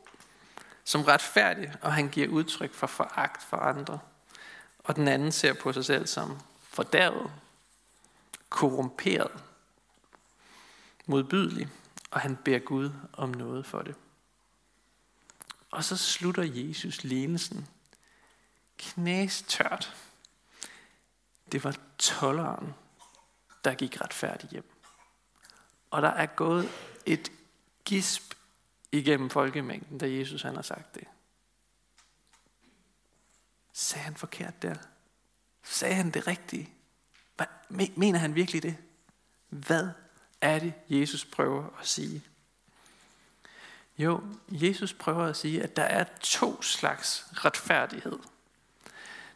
som 0.83 1.01
retfærdig, 1.01 1.73
og 1.81 1.93
han 1.93 2.09
giver 2.09 2.27
udtryk 2.27 2.73
for 2.73 2.87
foragt 2.87 3.43
for 3.43 3.57
andre. 3.57 3.99
Og 4.79 4.95
den 4.95 5.07
anden 5.07 5.31
ser 5.31 5.53
på 5.53 5.73
sig 5.73 5.85
selv 5.85 6.07
som 6.07 6.39
fordærvet, 6.61 7.31
korrumperet, 8.49 9.43
modbydelig, 11.05 11.69
og 12.11 12.21
han 12.21 12.35
beder 12.35 12.59
Gud 12.59 12.91
om 13.13 13.29
noget 13.29 13.65
for 13.65 13.81
det. 13.81 13.95
Og 15.71 15.83
så 15.83 15.97
slutter 15.97 16.43
Jesus 16.43 17.03
lignelsen 17.03 17.67
knæstørt. 18.77 19.95
Det 21.51 21.63
var 21.63 21.77
tolleren, 21.97 22.73
der 23.63 23.73
gik 23.73 24.01
retfærdigt 24.01 24.51
hjem. 24.51 24.70
Og 25.91 26.01
der 26.01 26.09
er 26.09 26.25
gået 26.25 26.69
et 27.05 27.31
gisp 27.85 28.33
igennem 28.91 29.29
folkemængden, 29.29 29.97
da 29.97 30.11
Jesus 30.11 30.41
han 30.41 30.55
har 30.55 30.61
sagt 30.61 30.95
det. 30.95 31.03
Sagde 33.73 34.03
han 34.03 34.15
forkert 34.15 34.61
der? 34.61 34.75
Sagde 35.63 35.95
han 35.95 36.11
det 36.11 36.27
rigtige? 36.27 36.69
Mener 37.69 38.19
han 38.19 38.35
virkelig 38.35 38.63
det? 38.63 38.77
Hvad 39.49 39.89
er 40.41 40.59
det, 40.59 40.73
Jesus 40.89 41.25
prøver 41.25 41.79
at 41.79 41.87
sige? 41.87 42.23
Jo, 43.97 44.23
Jesus 44.49 44.93
prøver 44.93 45.25
at 45.25 45.37
sige, 45.37 45.63
at 45.63 45.75
der 45.75 45.83
er 45.83 46.05
to 46.19 46.61
slags 46.61 47.25
retfærdighed. 47.33 48.19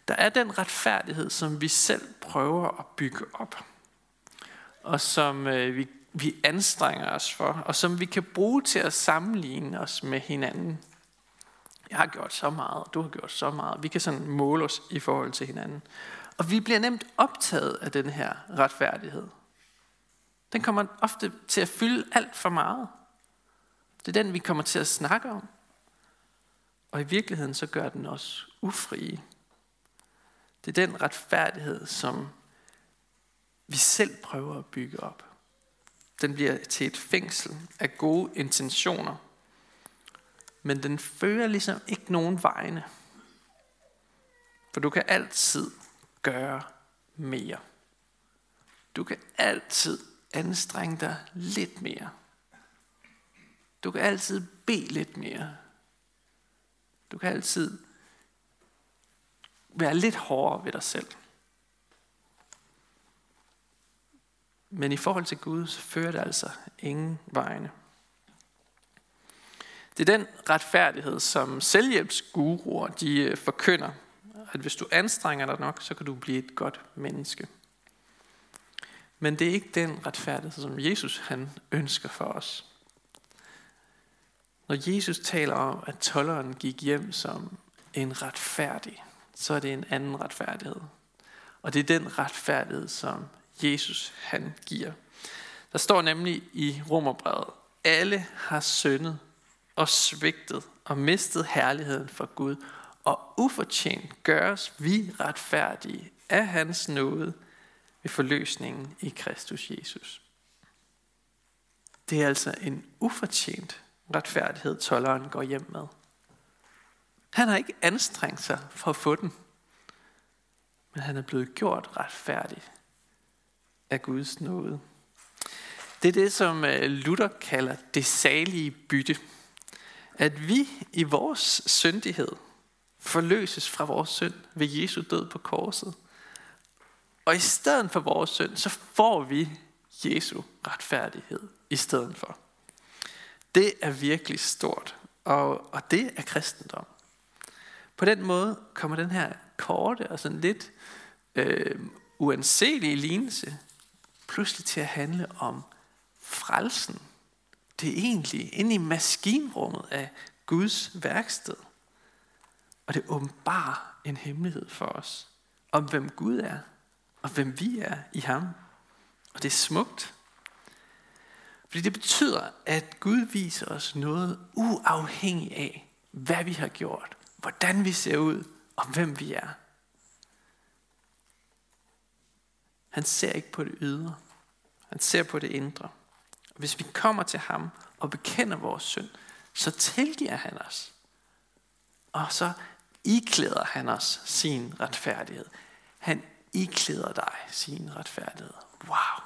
Der 0.07 0.15
er 0.15 0.29
den 0.29 0.57
retfærdighed, 0.57 1.29
som 1.29 1.61
vi 1.61 1.67
selv 1.67 2.13
prøver 2.21 2.79
at 2.79 2.85
bygge 2.85 3.25
op, 3.33 3.65
og 4.83 5.01
som 5.01 5.47
øh, 5.47 5.75
vi, 5.75 5.87
vi 6.17 6.35
anstrenger 6.43 7.11
os 7.11 7.33
for, 7.33 7.63
og 7.65 7.75
som 7.75 7.99
vi 7.99 8.05
kan 8.05 8.23
bruge 8.23 8.61
til 8.61 8.79
at 8.79 8.93
sammenligne 8.93 9.79
os 9.79 10.03
med 10.03 10.19
hinanden. 10.19 10.79
Jeg 11.89 11.97
har 11.97 12.05
gjort 12.05 12.33
så 12.33 12.49
meget, 12.49 12.83
og 12.83 12.93
du 12.93 13.01
har 13.01 13.09
gjort 13.09 13.31
så 13.31 13.51
meget. 13.51 13.83
Vi 13.83 13.87
kan 13.87 14.01
sådan 14.01 14.27
måle 14.27 14.65
os 14.65 14.81
i 14.91 14.99
forhold 14.99 15.31
til 15.31 15.47
hinanden. 15.47 15.81
Og 16.37 16.51
vi 16.51 16.59
bliver 16.59 16.79
nemt 16.79 17.03
optaget 17.17 17.73
af 17.73 17.91
den 17.91 18.09
her 18.09 18.33
retfærdighed. 18.49 19.27
Den 20.53 20.61
kommer 20.61 20.85
ofte 21.01 21.31
til 21.47 21.61
at 21.61 21.67
fylde 21.67 22.05
alt 22.11 22.35
for 22.35 22.49
meget. 22.49 22.87
Det 23.99 24.17
er 24.17 24.23
den, 24.23 24.33
vi 24.33 24.39
kommer 24.39 24.63
til 24.63 24.79
at 24.79 24.87
snakke 24.87 25.31
om. 25.31 25.47
Og 26.91 27.01
i 27.01 27.03
virkeligheden 27.03 27.53
så 27.53 27.67
gør 27.67 27.89
den 27.89 28.05
os 28.05 28.47
ufrie. 28.61 29.23
Det 30.65 30.77
er 30.77 30.85
den 30.87 31.01
retfærdighed, 31.01 31.85
som 31.85 32.29
vi 33.67 33.77
selv 33.77 34.17
prøver 34.23 34.57
at 34.57 34.65
bygge 34.65 35.03
op. 35.03 35.34
Den 36.21 36.33
bliver 36.33 36.57
til 36.57 36.87
et 36.87 36.97
fængsel 36.97 37.55
af 37.79 37.97
gode 37.97 38.31
intentioner. 38.35 39.15
Men 40.63 40.83
den 40.83 40.99
fører 40.99 41.47
ligesom 41.47 41.81
ikke 41.87 42.11
nogen 42.11 42.43
vegne. 42.43 42.83
For 44.73 44.79
du 44.79 44.89
kan 44.89 45.03
altid 45.07 45.71
gøre 46.21 46.63
mere. 47.15 47.59
Du 48.95 49.03
kan 49.03 49.17
altid 49.37 49.99
anstrenge 50.33 50.97
dig 50.97 51.17
lidt 51.33 51.81
mere. 51.81 52.09
Du 53.83 53.91
kan 53.91 54.01
altid 54.01 54.47
bede 54.65 54.87
lidt 54.87 55.17
mere. 55.17 55.57
Du 57.11 57.17
kan 57.17 57.31
altid 57.31 57.79
være 59.69 59.95
lidt 59.95 60.15
hårdere 60.15 60.65
ved 60.65 60.71
dig 60.71 60.83
selv. 60.83 61.07
Men 64.77 64.91
i 64.91 64.97
forhold 64.97 65.25
til 65.25 65.37
Gud, 65.37 65.67
så 65.67 65.81
fører 65.81 66.11
det 66.11 66.19
altså 66.19 66.49
ingen 66.79 67.19
vegne. 67.25 67.71
Det 69.97 70.09
er 70.09 70.17
den 70.17 70.27
retfærdighed, 70.49 71.19
som 71.19 71.61
selvhjælpsguruer 71.61 72.87
de 72.87 73.19
øh, 73.19 73.37
forkynder, 73.37 73.91
at 74.51 74.59
hvis 74.59 74.75
du 74.75 74.87
anstrenger 74.91 75.45
dig 75.45 75.59
nok, 75.59 75.81
så 75.81 75.93
kan 75.93 76.05
du 76.05 76.15
blive 76.15 76.37
et 76.37 76.55
godt 76.55 76.81
menneske. 76.95 77.47
Men 79.19 79.39
det 79.39 79.47
er 79.47 79.51
ikke 79.51 79.69
den 79.73 80.05
retfærdighed, 80.05 80.61
som 80.61 80.79
Jesus 80.79 81.17
han 81.17 81.49
ønsker 81.71 82.09
for 82.09 82.25
os. 82.25 82.65
Når 84.67 84.95
Jesus 84.95 85.19
taler 85.19 85.55
om, 85.55 85.83
at 85.87 85.99
tolleren 85.99 86.53
gik 86.53 86.81
hjem 86.81 87.11
som 87.11 87.57
en 87.93 88.21
retfærdig, 88.21 89.03
så 89.35 89.53
er 89.53 89.59
det 89.59 89.73
en 89.73 89.85
anden 89.89 90.21
retfærdighed. 90.21 90.81
Og 91.61 91.73
det 91.73 91.79
er 91.79 91.99
den 91.99 92.19
retfærdighed, 92.19 92.87
som 92.87 93.25
Jesus 93.63 94.13
han 94.21 94.53
giver. 94.65 94.91
Der 95.71 95.77
står 95.77 96.01
nemlig 96.01 96.43
i 96.53 96.81
Romerbrevet, 96.89 97.49
alle 97.83 98.25
har 98.35 98.59
syndet 98.59 99.19
og 99.75 99.89
svigtet 99.89 100.63
og 100.85 100.97
mistet 100.97 101.45
herligheden 101.45 102.09
for 102.09 102.25
Gud, 102.25 102.55
og 103.03 103.33
ufortjent 103.37 104.23
gøres 104.23 104.73
vi 104.77 105.11
retfærdige 105.19 106.11
af 106.29 106.47
hans 106.47 106.89
nåde 106.89 107.33
ved 108.03 108.09
forløsningen 108.09 108.95
i 108.99 109.09
Kristus 109.09 109.69
Jesus. 109.69 110.21
Det 112.09 112.23
er 112.23 112.27
altså 112.27 112.53
en 112.61 112.85
ufortjent 112.99 113.83
retfærdighed, 114.15 114.77
tolleren 114.77 115.29
går 115.29 115.41
hjem 115.41 115.65
med. 115.69 115.87
Han 117.33 117.47
har 117.47 117.57
ikke 117.57 117.75
anstrengt 117.81 118.41
sig 118.41 118.59
for 118.69 118.89
at 118.89 118.95
få 118.95 119.15
den, 119.15 119.33
men 120.93 121.03
han 121.03 121.17
er 121.17 121.21
blevet 121.21 121.55
gjort 121.55 121.89
retfærdig 121.97 122.63
af 123.89 124.01
Guds 124.01 124.41
nåde. 124.41 124.79
Det 126.03 126.09
er 126.09 126.21
det, 126.21 126.33
som 126.33 126.65
øh, 126.65 126.81
Luther 126.81 127.27
kalder 127.27 127.75
det 127.93 128.05
salige 128.05 128.71
bytte. 128.71 129.17
At 130.13 130.47
vi 130.47 130.67
i 130.93 131.03
vores 131.03 131.61
syndighed 131.65 132.31
forløses 132.99 133.69
fra 133.69 133.83
vores 133.85 134.09
synd 134.09 134.33
ved 134.55 134.67
Jesu 134.67 135.01
død 135.09 135.29
på 135.29 135.37
korset. 135.37 135.93
Og 137.25 137.35
i 137.35 137.39
stedet 137.39 137.91
for 137.91 137.99
vores 137.99 138.29
synd, 138.29 138.55
så 138.55 138.69
får 138.69 139.23
vi 139.23 139.49
Jesu 140.05 140.41
retfærdighed 140.67 141.39
i 141.69 141.75
stedet 141.75 142.17
for. 142.17 142.37
Det 143.55 143.73
er 143.81 143.91
virkelig 143.91 144.39
stort, 144.39 144.95
og, 145.23 145.73
og 145.73 145.91
det 145.91 146.11
er 146.15 146.21
kristendom. 146.21 146.85
På 147.97 148.05
den 148.05 148.23
måde 148.23 148.59
kommer 148.73 148.97
den 148.97 149.11
her 149.11 149.33
korte 149.57 150.11
og 150.11 150.19
sådan 150.19 150.41
lidt 150.41 150.71
øh, 151.35 151.79
uanselige 152.19 152.95
lignelse 152.95 153.57
pludselig 154.35 154.65
til 154.65 154.79
at 154.79 154.87
handle 154.87 155.27
om 155.39 155.63
frelsen. 156.21 157.01
Det 157.81 157.89
er 157.89 157.93
egentlig 157.93 158.53
inde 158.53 158.75
i 158.75 158.77
maskinrummet 158.77 159.85
af 159.91 160.11
Guds 160.45 161.03
værksted. 161.03 161.55
Og 162.87 162.93
det 162.93 163.03
åbenbarer 163.07 163.99
en 164.03 164.17
hemmelighed 164.17 164.69
for 164.69 164.85
os 164.85 165.27
om, 165.71 165.83
hvem 165.83 166.09
Gud 166.09 166.39
er, 166.39 166.59
og 167.21 167.29
hvem 167.29 167.59
vi 167.59 167.79
er 167.79 167.97
i 168.13 168.19
ham. 168.19 168.43
Og 169.33 169.43
det 169.43 169.45
er 169.45 169.55
smukt. 169.55 170.13
Fordi 171.69 171.81
det 171.81 171.93
betyder, 171.93 172.49
at 172.65 172.99
Gud 172.99 173.25
viser 173.25 173.65
os 173.65 173.95
noget 173.95 174.39
uafhængigt 174.53 175.53
af, 175.53 175.91
hvad 176.11 176.43
vi 176.43 176.53
har 176.53 176.67
gjort, 176.67 177.17
hvordan 177.37 177.85
vi 177.85 177.91
ser 177.91 178.17
ud, 178.17 178.43
og 178.75 178.87
hvem 178.87 179.19
vi 179.19 179.33
er. 179.33 179.47
Han 182.89 183.03
ser 183.03 183.31
ikke 183.31 183.51
på 183.51 183.63
det 183.63 183.75
ydre. 183.81 184.15
Han 184.95 185.01
ser 185.01 185.23
på 185.23 185.39
det 185.39 185.51
indre. 185.51 185.89
Og 186.49 186.55
hvis 186.55 186.79
vi 186.79 186.85
kommer 186.93 187.23
til 187.23 187.39
ham 187.39 187.69
og 187.99 188.09
bekender 188.09 188.57
vores 188.57 188.83
synd, 188.83 189.09
så 189.53 189.71
tilgiver 189.71 190.35
han 190.35 190.61
os. 190.61 190.93
Og 192.13 192.31
så 192.31 192.51
iklæder 193.03 193.63
han 193.65 193.89
os 193.89 194.21
sin 194.25 194.73
retfærdighed. 194.79 195.45
Han 195.99 196.23
iklæder 196.53 197.13
dig 197.13 197.33
sin 197.51 197.95
retfærdighed. 197.95 198.53
Wow, 198.87 199.23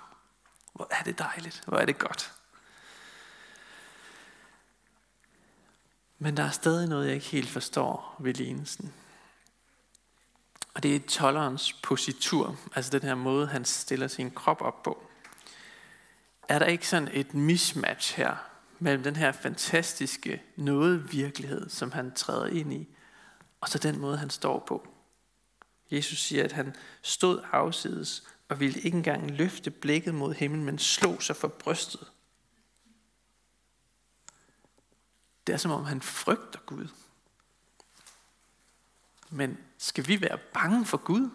hvor 0.74 0.88
er 0.92 1.04
det 1.04 1.20
dejligt. 1.20 1.64
Hvor 1.66 1.78
er 1.78 1.86
det 1.86 2.00
godt. 2.00 2.34
Men 6.20 6.38
der 6.38 6.44
er 6.44 6.52
stadig 6.52 6.88
noget, 6.88 7.08
jeg 7.08 7.16
ikke 7.16 7.28
helt 7.28 7.50
forstår 7.50 8.16
ved 8.20 8.34
lignelsen. 8.34 8.94
Og 10.74 10.84
det 10.84 10.96
er 10.96 11.00
tollerens 11.08 11.74
positur, 11.74 12.58
altså 12.76 12.92
den 12.92 13.02
her 13.02 13.16
måde, 13.16 13.48
han 13.48 13.66
stiller 13.66 14.08
sin 14.08 14.32
krop 14.32 14.62
op 14.62 14.84
på. 14.84 15.09
Er 16.50 16.60
der 16.60 16.66
ikke 16.66 16.88
sådan 16.88 17.10
et 17.14 17.34
mismatch 17.34 18.16
her 18.16 18.36
mellem 18.80 19.04
den 19.04 19.16
her 19.16 19.32
fantastiske 19.32 20.44
noget 20.56 21.12
virkelighed, 21.12 21.70
som 21.70 21.92
han 21.92 22.14
træder 22.14 22.46
ind 22.46 22.74
i, 22.74 22.88
og 23.62 23.70
så 23.70 23.78
den 23.78 24.00
måde, 24.00 24.18
han 24.18 24.30
står 24.30 24.60
på? 24.68 24.88
Jesus 25.92 26.20
siger, 26.20 26.44
at 26.44 26.52
han 26.52 26.76
stod 27.02 27.42
afsides 27.52 28.28
og 28.48 28.60
ville 28.60 28.80
ikke 28.80 28.98
engang 28.98 29.32
løfte 29.32 29.72
blikket 29.72 30.16
mod 30.16 30.34
himlen, 30.34 30.66
men 30.66 30.80
slog 30.80 31.24
sig 31.24 31.36
for 31.36 31.48
brystet. 31.48 32.12
Det 35.48 35.54
er 35.54 35.58
som 35.58 35.72
om 35.72 35.86
han 35.86 36.02
frygter 36.02 36.60
Gud. 36.60 36.88
Men 39.30 39.58
skal 39.78 40.08
vi 40.08 40.22
være 40.22 40.38
bange 40.54 40.86
for 40.86 40.98
Gud? 40.98 41.30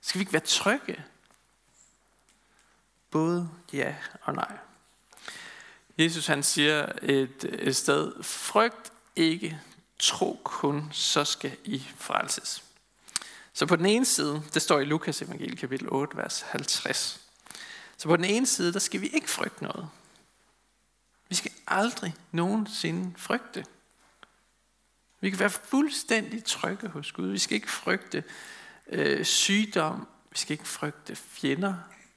Skal 0.00 0.18
vi 0.18 0.22
ikke 0.22 0.32
være 0.32 0.42
trygge? 0.42 1.04
Både 3.12 3.50
ja 3.72 3.94
og 4.22 4.34
nej. 4.34 4.58
Jesus 5.98 6.26
han 6.26 6.42
siger 6.42 6.92
et, 7.02 7.44
et 7.58 7.76
sted, 7.76 8.22
frygt 8.22 8.92
ikke, 9.16 9.60
tro 9.98 10.40
kun, 10.44 10.88
så 10.92 11.24
skal 11.24 11.56
I 11.64 11.86
frelses. 11.96 12.64
Så 13.52 13.66
på 13.66 13.76
den 13.76 13.86
ene 13.86 14.04
side, 14.04 14.42
det 14.54 14.62
står 14.62 14.80
i 14.80 14.84
Lukas 14.84 15.22
evangelie 15.22 15.56
kapitel 15.56 15.88
8, 15.90 16.16
vers 16.16 16.40
50. 16.40 17.20
Så 17.96 18.08
på 18.08 18.16
den 18.16 18.24
ene 18.24 18.46
side, 18.46 18.72
der 18.72 18.78
skal 18.78 19.00
vi 19.00 19.06
ikke 19.06 19.30
frygte 19.30 19.62
noget. 19.62 19.88
Vi 21.28 21.34
skal 21.34 21.52
aldrig 21.66 22.14
nogensinde 22.30 23.12
frygte. 23.16 23.64
Vi 25.20 25.30
kan 25.30 25.38
være 25.38 25.50
fuldstændig 25.50 26.44
trygge 26.44 26.88
hos 26.88 27.12
Gud. 27.12 27.28
Vi 27.28 27.38
skal 27.38 27.54
ikke 27.54 27.70
frygte 27.70 28.24
øh, 28.86 29.24
sygdom. 29.24 30.08
Vi 30.30 30.38
skal 30.38 30.52
ikke 30.52 30.68
frygte 30.68 31.16
fjender. 31.16 31.74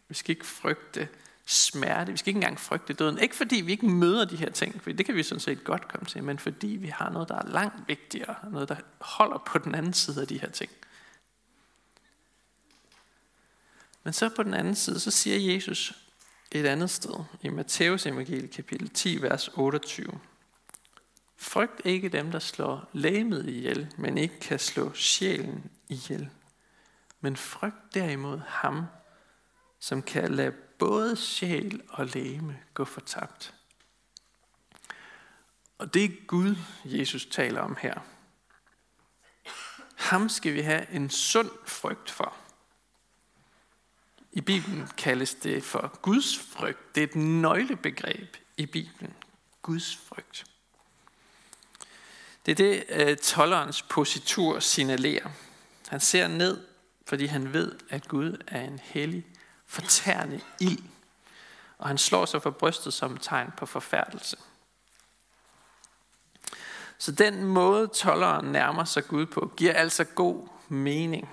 Vi 0.08 0.16
skal 0.16 0.36
ikke 0.36 0.46
frygte 0.46 1.08
smerte. 1.46 2.12
Vi 2.12 2.18
skal 2.18 2.30
ikke 2.30 2.38
engang 2.38 2.60
frygte 2.60 2.94
døden. 2.94 3.20
Ikke 3.20 3.36
fordi 3.36 3.56
vi 3.56 3.72
ikke 3.72 3.86
møder 3.86 4.26
de 4.26 4.36
her 4.36 4.50
ting, 4.50 4.84
for 4.84 4.92
det 4.92 5.06
kan 5.06 5.16
vi 5.16 5.24
sådan 5.24 5.40
set 5.40 5.64
godt 5.64 5.88
komme 5.88 6.06
til, 6.06 6.24
men 6.24 6.40
fordi 6.40 6.68
vi 6.68 6.88
har 6.88 7.10
noget, 7.10 7.30
der 7.30 7.36
er 7.36 7.48
langt 7.48 7.88
vigtigere. 7.88 8.36
Noget, 8.52 8.70
der 8.70 8.76
holder 9.00 9.38
på 9.38 9.58
den 9.58 9.76
anden 9.76 9.94
side 9.94 10.22
af 10.22 10.28
de 10.28 10.40
her 10.40 10.50
ting. 10.50 10.72
Men 14.04 14.14
så 14.14 14.30
på 14.30 14.44
den 14.44 14.54
anden 14.54 14.76
side, 14.76 15.00
så 15.00 15.12
siger 15.12 15.54
Jesus 15.54 15.94
et 16.52 16.66
andet 16.66 16.90
sted, 16.90 17.24
i 17.42 17.50
Matteus 17.50 18.06
evangelie 18.06 18.48
kapitel 18.48 18.90
10, 18.90 19.22
vers 19.22 19.50
28. 19.54 20.20
Frygt 21.38 21.82
ikke 21.86 22.10
dem, 22.10 22.32
der 22.32 22.40
slår 22.40 22.90
lægemet 22.94 23.50
ihjel, 23.50 23.94
men 23.98 24.18
ikke 24.18 24.40
kan 24.40 24.60
slå 24.60 24.94
sjælen 24.94 25.72
ihjel. 25.90 26.30
Men 27.22 27.36
frygt 27.36 27.94
derimod 27.94 28.40
ham, 28.48 28.86
som 29.86 30.02
kan 30.02 30.36
lade 30.36 30.52
både 30.80 31.16
sjæl 31.16 31.82
og 31.90 32.06
læme 32.06 32.60
gå 32.74 32.86
fortabt. 32.86 33.54
Og 35.78 35.94
det 35.94 36.04
er 36.04 36.26
Gud, 36.28 36.56
Jesus 36.86 37.26
taler 37.26 37.62
om 37.62 37.78
her. 37.82 38.00
Ham 39.96 40.30
skal 40.30 40.54
vi 40.54 40.62
have 40.62 40.92
en 40.92 41.10
sund 41.10 41.50
frygt 41.66 42.12
for. 42.12 42.36
I 44.32 44.42
Bibelen 44.42 44.88
kaldes 44.98 45.34
det 45.34 45.64
for 45.64 46.00
Guds 46.02 46.38
frygt. 46.38 46.96
Det 46.96 47.04
er 47.04 47.08
et 47.08 47.16
nøglebegreb 47.16 48.38
i 48.58 48.66
Bibelen. 48.66 49.14
Guds 49.62 49.96
frygt. 49.96 50.46
Det 52.46 52.52
er 52.52 52.56
det, 52.56 52.84
øh, 52.90 53.18
tollerens 53.18 53.82
positur 53.82 54.60
signalerer. 54.60 55.30
Han 55.88 56.00
ser 56.00 56.28
ned, 56.28 56.68
fordi 57.06 57.26
han 57.26 57.54
ved, 57.54 57.80
at 57.90 58.08
Gud 58.08 58.44
er 58.48 58.62
en 58.62 58.80
hellig, 58.80 59.26
fortærende 59.66 60.42
ild. 60.60 60.84
Og 61.78 61.88
han 61.88 61.98
slår 61.98 62.26
sig 62.26 62.42
for 62.42 62.50
brystet 62.50 62.94
som 62.94 63.18
tegn 63.18 63.52
på 63.58 63.66
forfærdelse. 63.66 64.38
Så 66.98 67.12
den 67.12 67.44
måde, 67.44 67.88
tolleren 67.88 68.46
nærmer 68.46 68.84
sig 68.84 69.08
Gud 69.08 69.26
på, 69.26 69.52
giver 69.58 69.74
altså 69.74 70.04
god 70.04 70.48
mening. 70.68 71.30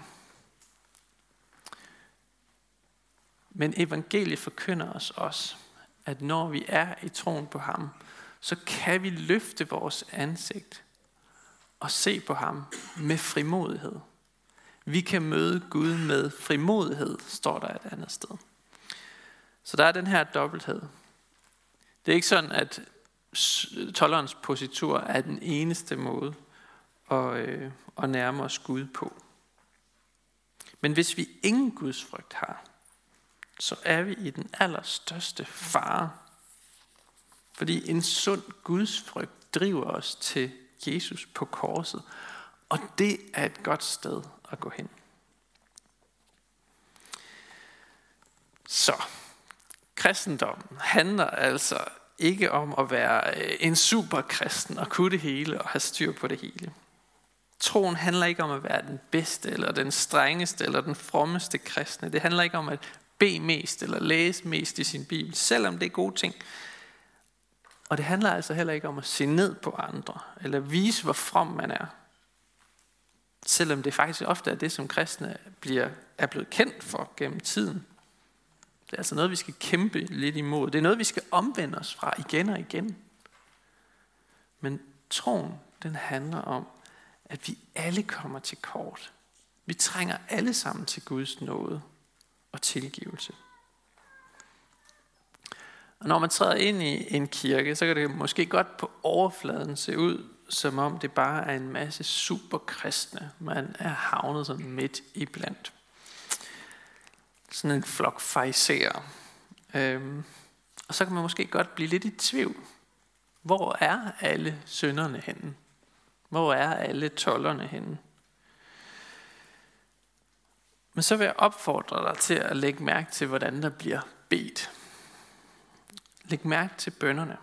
Men 3.51 3.75
evangeliet 3.77 4.39
forkynder 4.39 4.93
os 4.93 5.11
også, 5.11 5.57
at 6.07 6.21
når 6.21 6.49
vi 6.49 6.65
er 6.69 6.95
i 7.03 7.09
troen 7.09 7.47
på 7.47 7.59
ham, 7.59 7.91
så 8.41 8.57
kan 8.67 9.03
vi 9.03 9.11
løfte 9.11 9.69
vores 9.69 10.05
ansigt 10.13 10.85
og 11.81 11.91
se 11.91 12.21
på 12.21 12.35
ham 12.35 12.65
med 12.97 13.19
frimodighed. 13.19 13.97
Vi 14.85 15.01
kan 15.01 15.23
møde 15.23 15.67
Gud 15.71 15.97
med 15.97 16.31
frimodighed, 16.31 17.19
står 17.27 17.59
der 17.59 17.69
et 17.69 17.93
andet 17.93 18.13
sted. 18.13 18.37
Så 19.63 19.77
der 19.77 19.85
er 19.85 19.93
den 19.93 20.07
her 20.07 20.25
dobbelthed. 20.25 20.83
Det 22.07 22.13
er 22.13 22.17
ikke 22.17 22.27
sådan, 22.27 22.53
at 22.53 22.81
tollerens 23.95 24.35
positur 24.35 24.99
er 24.99 25.21
den 25.21 25.39
eneste 25.43 25.97
måde 25.97 26.35
at, 27.11 27.37
øh, 27.37 27.71
at 28.03 28.11
nærme 28.11 28.43
os 28.43 28.59
Gud 28.59 28.85
på. 28.85 29.23
Men 30.81 30.93
hvis 30.93 31.17
vi 31.17 31.29
ingen 31.43 31.71
Guds 31.71 32.05
frygt 32.05 32.33
har, 32.33 32.65
så 33.61 33.77
er 33.85 34.03
vi 34.03 34.15
i 34.15 34.31
den 34.31 34.51
allerstørste 34.53 35.45
fare. 35.45 36.11
Fordi 37.55 37.91
en 37.91 38.03
sund 38.03 38.43
Guds 38.65 39.01
frygt 39.01 39.55
driver 39.55 39.85
os 39.85 40.15
til 40.15 40.53
Jesus 40.87 41.27
på 41.27 41.45
korset. 41.45 42.03
Og 42.69 42.79
det 42.99 43.21
er 43.35 43.47
et 43.47 43.63
godt 43.63 43.85
sted 43.85 44.23
at 44.53 44.61
gå 44.61 44.73
hen. 44.77 44.89
Så, 48.69 49.03
kristendommen 49.95 50.79
handler 50.81 51.27
altså 51.27 51.85
ikke 52.19 52.53
om 52.53 52.75
at 52.79 52.91
være 52.91 53.37
øh, 53.37 53.57
en 53.61 53.77
superkristen 53.77 54.79
og 54.79 54.89
kunne 54.89 55.11
det 55.11 55.21
hele 55.21 55.61
og 55.61 55.69
have 55.69 55.81
styr 55.81 56.13
på 56.13 56.27
det 56.27 56.41
hele. 56.41 56.73
Troen 57.61 57.97
handler 57.97 58.27
ikke 58.27 58.43
om 58.43 58.51
at 58.51 58.65
være 58.65 58.83
den 58.83 59.01
bedste, 59.11 59.51
eller 59.51 59.73
den 59.73 59.93
strengeste, 59.93 60.65
eller 60.65 60.81
den 60.81 60.95
frommeste 60.95 61.59
kristne. 61.59 62.13
Det 62.13 62.21
handler 62.21 62.43
ikke 62.43 62.59
om 62.59 62.69
at 62.69 62.79
bede 63.19 63.41
mest, 63.41 63.83
eller 63.83 64.01
læse 64.01 64.49
mest 64.49 64.79
i 64.79 64.85
sin 64.85 65.05
bibel, 65.05 65.35
selvom 65.35 65.79
det 65.79 65.87
er 65.87 65.91
gode 65.91 66.15
ting. 66.15 66.35
Og 67.89 67.97
det 67.97 68.05
handler 68.05 68.31
altså 68.31 68.55
heller 68.55 68.73
ikke 68.73 68.89
om 68.89 68.99
at 68.99 69.07
se 69.07 69.27
ned 69.27 69.55
på 69.55 69.71
andre, 69.79 70.19
eller 70.41 70.61
vise, 70.61 71.05
hvor 71.05 71.13
from 71.13 71.47
man 71.47 71.71
er. 71.71 71.87
Selvom 73.47 73.83
det 73.83 73.95
faktisk 73.95 74.29
ofte 74.29 74.51
er 74.51 74.55
det, 74.55 74.73
som 74.73 74.89
kristne 74.89 75.37
bliver, 75.61 75.91
er 76.19 76.27
blevet 76.27 76.51
kendt 76.51 76.85
for 76.85 77.13
gennem 77.17 77.41
tiden. 77.41 77.87
Det 78.87 78.93
er 78.93 78.97
altså 78.97 79.15
noget, 79.15 79.31
vi 79.31 79.37
skal 79.37 79.55
kæmpe 79.61 79.99
lidt 79.99 80.37
imod. 80.37 80.71
Det 80.71 80.79
er 80.79 80.83
noget, 80.83 80.99
vi 80.99 81.05
skal 81.05 81.23
omvende 81.31 81.79
os 81.79 81.95
fra 81.95 82.15
igen 82.19 82.49
og 82.49 82.59
igen. 82.59 82.97
Men 84.61 84.81
troen, 85.11 85.55
den 85.83 85.95
handler 85.95 86.39
om, 86.39 86.67
at 87.25 87.49
vi 87.49 87.59
alle 87.75 88.03
kommer 88.03 88.39
til 88.39 88.59
kort. 88.59 89.13
Vi 89.67 89.75
trænger 89.75 90.17
alle 90.29 90.55
sammen 90.55 90.87
til 90.87 91.05
Guds 91.05 91.41
nåde 91.41 91.83
og 92.53 92.63
tilgivelse. 92.63 93.33
Og 96.03 96.09
når 96.09 96.19
man 96.19 96.31
træder 96.31 96.55
ind 96.55 96.83
i 96.83 97.17
en 97.17 97.29
kirke, 97.29 97.77
så 97.77 97.87
kan 97.87 97.97
det 97.97 98.11
måske 98.11 98.47
godt 98.47 98.77
på 98.77 98.91
overfladen 99.03 99.77
se 99.77 99.99
ud, 99.99 100.29
som 100.49 100.79
om 100.79 100.99
det 100.99 101.13
bare 101.13 101.47
er 101.47 101.57
en 101.57 101.73
masse 101.73 102.05
superkristne, 102.05 103.31
man 103.39 103.77
er 103.79 103.89
havnet 103.89 104.47
sådan 104.47 104.71
midt 104.71 105.01
i 105.15 105.27
blandt. 105.27 105.73
Sådan 107.51 107.77
en 107.77 107.83
flok 107.83 108.21
fejserer. 108.21 109.03
Øhm, 109.75 110.25
og 110.89 110.95
så 110.95 111.05
kan 111.05 111.15
man 111.15 111.23
måske 111.23 111.47
godt 111.47 111.75
blive 111.75 111.89
lidt 111.89 112.05
i 112.05 112.11
tvivl. 112.11 112.57
Hvor 113.43 113.77
er 113.81 114.11
alle 114.21 114.63
sønderne 114.67 115.23
henne? 115.25 115.55
Hvor 116.29 116.55
er 116.55 116.75
alle 116.75 117.09
tollerne 117.09 117.67
henne? 117.67 117.99
Men 120.95 121.03
så 121.03 121.17
vil 121.17 121.25
jeg 121.25 121.35
opfordre 121.39 122.09
dig 122.09 122.19
til 122.19 122.35
at 122.35 122.57
lægge 122.57 122.85
mærke 122.85 123.13
til, 123.13 123.27
hvordan 123.27 123.63
der 123.63 123.71
bliver 123.71 124.01
bedt. 124.29 124.71
Læg 126.25 126.47
mærke 126.47 126.75
til 126.79 126.91
bønderne. 126.91 127.37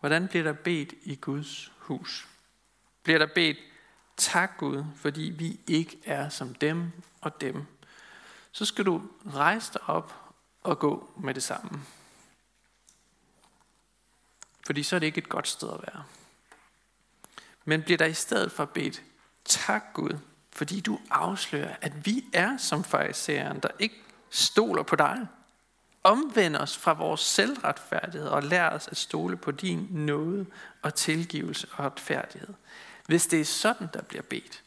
Hvordan 0.00 0.28
bliver 0.28 0.44
der 0.44 0.52
bedt 0.52 0.94
i 1.02 1.14
Guds 1.14 1.72
hus? 1.78 2.28
Bliver 3.02 3.18
der 3.18 3.28
bedt, 3.34 3.58
tak 4.16 4.56
Gud, 4.56 4.84
fordi 4.96 5.22
vi 5.22 5.60
ikke 5.66 5.98
er 6.04 6.28
som 6.28 6.54
dem 6.54 6.92
og 7.20 7.40
dem. 7.40 7.66
Så 8.52 8.64
skal 8.64 8.86
du 8.86 9.02
rejse 9.26 9.72
dig 9.72 9.82
op 9.82 10.34
og 10.62 10.78
gå 10.78 11.10
med 11.20 11.34
det 11.34 11.42
samme. 11.42 11.80
Fordi 14.66 14.82
så 14.82 14.96
er 14.96 15.00
det 15.00 15.06
ikke 15.06 15.18
et 15.18 15.28
godt 15.28 15.48
sted 15.48 15.68
at 15.72 15.80
være. 15.82 16.04
Men 17.64 17.82
bliver 17.82 17.98
der 17.98 18.06
i 18.06 18.14
stedet 18.14 18.52
for 18.52 18.64
bedt, 18.64 19.02
tak 19.44 19.84
Gud, 19.92 20.18
fordi 20.52 20.80
du 20.80 21.00
afslører, 21.10 21.76
at 21.80 22.06
vi 22.06 22.24
er 22.32 22.56
som 22.56 22.84
fariseren, 22.84 23.60
der 23.60 23.68
ikke 23.78 24.02
stoler 24.30 24.82
på 24.82 24.96
dig. 24.96 25.26
Omvend 26.02 26.56
os 26.56 26.78
fra 26.78 26.92
vores 26.92 27.20
selvretfærdighed 27.20 28.28
og 28.28 28.42
lær 28.42 28.70
os 28.70 28.88
at 28.88 28.96
stole 28.96 29.36
på 29.36 29.50
din 29.50 29.88
nåde 29.90 30.46
og 30.82 30.94
tilgivelse 30.94 31.68
og 31.72 31.84
retfærdighed. 31.84 32.54
Hvis 33.06 33.26
det 33.26 33.40
er 33.40 33.44
sådan, 33.44 33.88
der 33.94 34.02
bliver 34.02 34.22
bedt, 34.22 34.64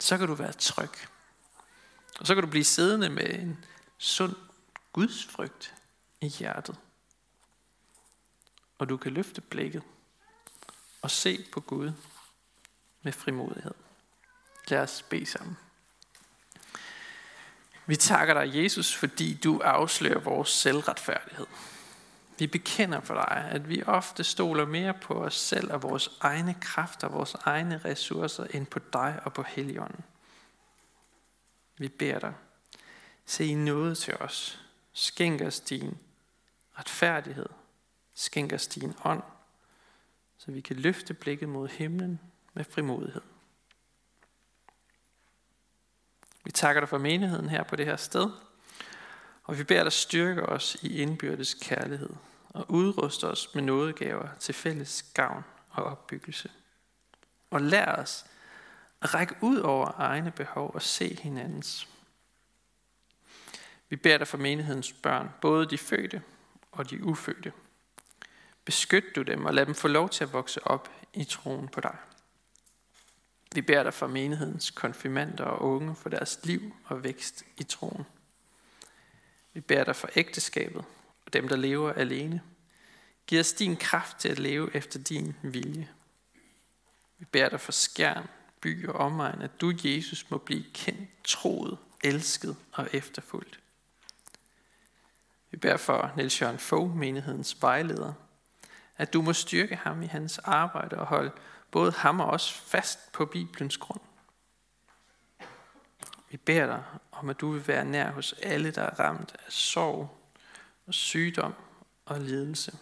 så 0.00 0.18
kan 0.18 0.26
du 0.28 0.34
være 0.34 0.52
tryg. 0.52 0.90
Og 2.20 2.26
så 2.26 2.34
kan 2.34 2.44
du 2.44 2.50
blive 2.50 2.64
siddende 2.64 3.10
med 3.10 3.34
en 3.34 3.64
sund 3.98 4.36
gudsfrygt 4.92 5.74
i 6.20 6.28
hjertet. 6.28 6.76
Og 8.78 8.88
du 8.88 8.96
kan 8.96 9.12
løfte 9.12 9.40
blikket 9.40 9.82
og 11.02 11.10
se 11.10 11.46
på 11.52 11.60
Gud 11.60 11.92
med 13.02 13.12
frimodighed. 13.12 13.74
Lad 14.68 14.80
os 14.80 15.02
bede 15.02 15.26
sammen. 15.26 15.56
Vi 17.86 17.96
takker 17.96 18.34
dig, 18.34 18.62
Jesus, 18.62 18.96
fordi 18.96 19.34
du 19.34 19.60
afslører 19.64 20.18
vores 20.18 20.48
selvretfærdighed. 20.48 21.46
Vi 22.38 22.46
bekender 22.46 23.00
for 23.00 23.14
dig, 23.14 23.48
at 23.50 23.68
vi 23.68 23.82
ofte 23.82 24.24
stoler 24.24 24.66
mere 24.66 24.94
på 24.94 25.14
os 25.14 25.34
selv 25.34 25.72
og 25.72 25.82
vores 25.82 26.10
egne 26.20 26.54
kræfter, 26.60 27.08
vores 27.08 27.34
egne 27.34 27.80
ressourcer, 27.84 28.44
end 28.44 28.66
på 28.66 28.78
dig 28.92 29.20
og 29.24 29.32
på 29.32 29.42
Helligånden. 29.42 30.04
Vi 31.78 31.88
beder 31.88 32.18
dig, 32.18 32.34
se 33.26 33.44
i 33.44 33.54
noget 33.54 33.98
til 33.98 34.16
os. 34.16 34.60
Skænk 34.92 35.40
os 35.40 35.60
din 35.60 35.98
retfærdighed. 36.78 37.48
Skænk 38.14 38.52
os 38.52 38.66
din 38.66 38.94
ånd, 39.04 39.22
så 40.38 40.52
vi 40.52 40.60
kan 40.60 40.76
løfte 40.76 41.14
blikket 41.14 41.48
mod 41.48 41.68
himlen 41.68 42.20
med 42.54 42.64
frimodighed. 42.64 43.33
Vi 46.44 46.50
takker 46.50 46.80
dig 46.80 46.88
for 46.88 46.98
menigheden 46.98 47.48
her 47.48 47.62
på 47.62 47.76
det 47.76 47.86
her 47.86 47.96
sted, 47.96 48.30
og 49.44 49.58
vi 49.58 49.64
beder 49.64 49.82
dig 49.82 49.92
styrke 49.92 50.42
os 50.42 50.76
i 50.82 50.98
indbyrdes 50.98 51.54
kærlighed 51.54 52.10
og 52.48 52.70
udruste 52.70 53.24
os 53.24 53.54
med 53.54 53.62
nådegaver 53.62 54.28
til 54.38 54.54
fælles 54.54 55.02
gavn 55.02 55.44
og 55.70 55.84
opbyggelse. 55.84 56.50
Og 57.50 57.60
lær 57.60 57.94
os 57.96 58.26
at 59.00 59.14
række 59.14 59.34
ud 59.40 59.58
over 59.58 59.92
egne 59.98 60.30
behov 60.30 60.70
og 60.74 60.82
se 60.82 61.18
hinandens. 61.22 61.88
Vi 63.88 63.96
beder 63.96 64.18
dig 64.18 64.28
for 64.28 64.38
menighedens 64.38 64.92
børn, 64.92 65.30
både 65.40 65.66
de 65.66 65.78
fødte 65.78 66.22
og 66.72 66.90
de 66.90 67.04
ufødte. 67.04 67.52
Beskyt 68.64 69.04
du 69.16 69.22
dem 69.22 69.44
og 69.44 69.54
lad 69.54 69.66
dem 69.66 69.74
få 69.74 69.88
lov 69.88 70.08
til 70.08 70.24
at 70.24 70.32
vokse 70.32 70.66
op 70.66 70.90
i 71.14 71.24
troen 71.24 71.68
på 71.68 71.80
dig. 71.80 71.96
Vi 73.54 73.60
beder 73.60 73.82
dig 73.82 73.94
for 73.94 74.06
menighedens 74.06 74.70
konfirmander 74.70 75.44
og 75.44 75.62
unge 75.62 75.94
for 75.94 76.08
deres 76.08 76.40
liv 76.44 76.76
og 76.84 77.04
vækst 77.04 77.44
i 77.56 77.62
troen. 77.62 78.06
Vi 79.52 79.60
beder 79.60 79.84
dig 79.84 79.96
for 79.96 80.08
ægteskabet 80.16 80.84
og 81.26 81.32
dem, 81.32 81.48
der 81.48 81.56
lever 81.56 81.92
alene. 81.92 82.42
Giv 83.26 83.40
os 83.40 83.52
din 83.52 83.76
kraft 83.76 84.16
til 84.16 84.28
at 84.28 84.38
leve 84.38 84.76
efter 84.76 84.98
din 84.98 85.34
vilje. 85.42 85.88
Vi 87.18 87.24
beder 87.24 87.48
dig 87.48 87.60
for 87.60 87.72
skærn, 87.72 88.26
by 88.60 88.88
og 88.88 88.94
omegn, 88.94 89.42
at 89.42 89.60
du, 89.60 89.72
Jesus, 89.84 90.30
må 90.30 90.38
blive 90.38 90.64
kendt, 90.74 91.10
troet, 91.24 91.78
elsket 92.04 92.56
og 92.72 92.88
efterfulgt. 92.92 93.60
Vi 95.50 95.56
beder 95.56 95.76
for 95.76 96.12
Niels 96.16 96.42
Jørgen 96.42 96.58
Fogh, 96.58 96.96
menighedens 96.96 97.62
vejleder, 97.62 98.12
at 98.96 99.12
du 99.12 99.22
må 99.22 99.32
styrke 99.32 99.76
ham 99.76 100.02
i 100.02 100.06
hans 100.06 100.38
arbejde 100.38 100.96
og 100.96 101.06
holde 101.06 101.30
både 101.74 101.92
ham 101.92 102.20
og 102.20 102.26
os 102.26 102.52
fast 102.52 103.12
på 103.12 103.26
Bibelens 103.26 103.76
grund. 103.76 104.00
Vi 106.30 106.36
beder 106.36 106.66
dig 106.66 106.82
om, 107.12 107.30
at 107.30 107.40
du 107.40 107.50
vil 107.50 107.68
være 107.68 107.84
nær 107.84 108.10
hos 108.10 108.32
alle, 108.42 108.70
der 108.70 108.82
er 108.82 109.00
ramt 109.00 109.36
af 109.46 109.52
sorg 109.52 110.18
og 110.86 110.94
sygdom 110.94 111.54
og 112.04 112.20
lidelse. 112.20 112.78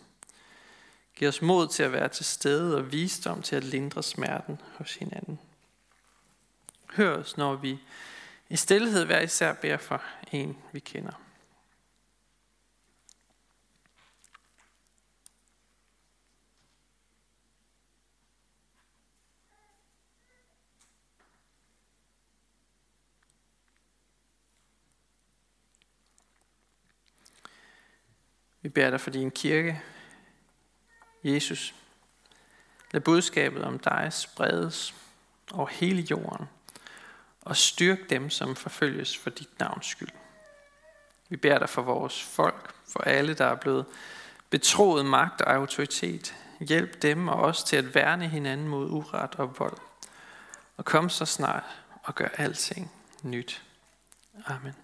Giv 1.15 1.29
os 1.29 1.43
mod 1.43 1.69
til 1.69 1.83
at 1.83 1.93
være 1.93 2.09
til 2.09 2.25
stede 2.25 2.77
og 2.77 2.93
visdom 2.93 3.43
til 3.43 3.57
at 3.57 3.65
lindre 3.65 4.03
smerten 4.03 4.61
hos 4.79 4.95
hinanden. 4.95 5.41
Hør 6.97 7.17
os, 7.17 7.37
når 7.37 7.55
vi 7.55 7.79
i 8.49 8.57
stillhed 8.57 9.05
hver 9.05 9.21
især 9.21 9.53
beder 9.53 9.77
for 9.77 10.03
en, 10.33 10.59
vi 10.73 10.81
kender. 10.81 11.13
Vi 28.63 28.69
beder 28.69 28.91
dig 28.91 29.01
for 29.01 29.11
din 29.11 29.31
kirke, 29.31 29.83
Jesus. 31.25 31.75
Lad 32.91 33.01
budskabet 33.01 33.65
om 33.65 33.79
dig 33.79 34.13
spredes 34.13 34.95
over 35.53 35.67
hele 35.67 36.03
jorden, 36.11 36.49
og 37.41 37.57
styrk 37.57 38.11
dem, 38.11 38.31
som 38.31 38.57
forfølges 38.57 39.19
for 39.19 39.31
dit 39.31 39.61
navns 39.61 39.87
skyld. 39.87 40.09
Vi 41.29 41.37
beder 41.37 41.59
dig 41.59 41.69
for 41.69 41.83
vores 41.83 42.23
folk, 42.23 42.75
for 42.93 43.01
alle, 43.01 43.35
der 43.35 43.45
er 43.45 43.55
blevet 43.55 43.87
betroet 44.51 45.07
magt 45.07 45.41
og 45.41 45.55
autoritet. 45.55 46.35
Hjælp 46.61 47.03
dem 47.03 47.29
og 47.29 47.41
os 47.41 47.65
til 47.65 47.77
at 47.77 47.95
værne 47.95 48.29
hinanden 48.29 48.69
mod 48.69 48.91
uret 48.91 49.35
og 49.35 49.59
vold. 49.59 49.79
Og 50.77 50.85
kom 50.85 51.09
så 51.09 51.25
snart 51.25 51.65
og 52.03 52.15
gør 52.15 52.29
alting 52.39 52.93
nyt. 53.23 53.63
Amen. 54.47 54.82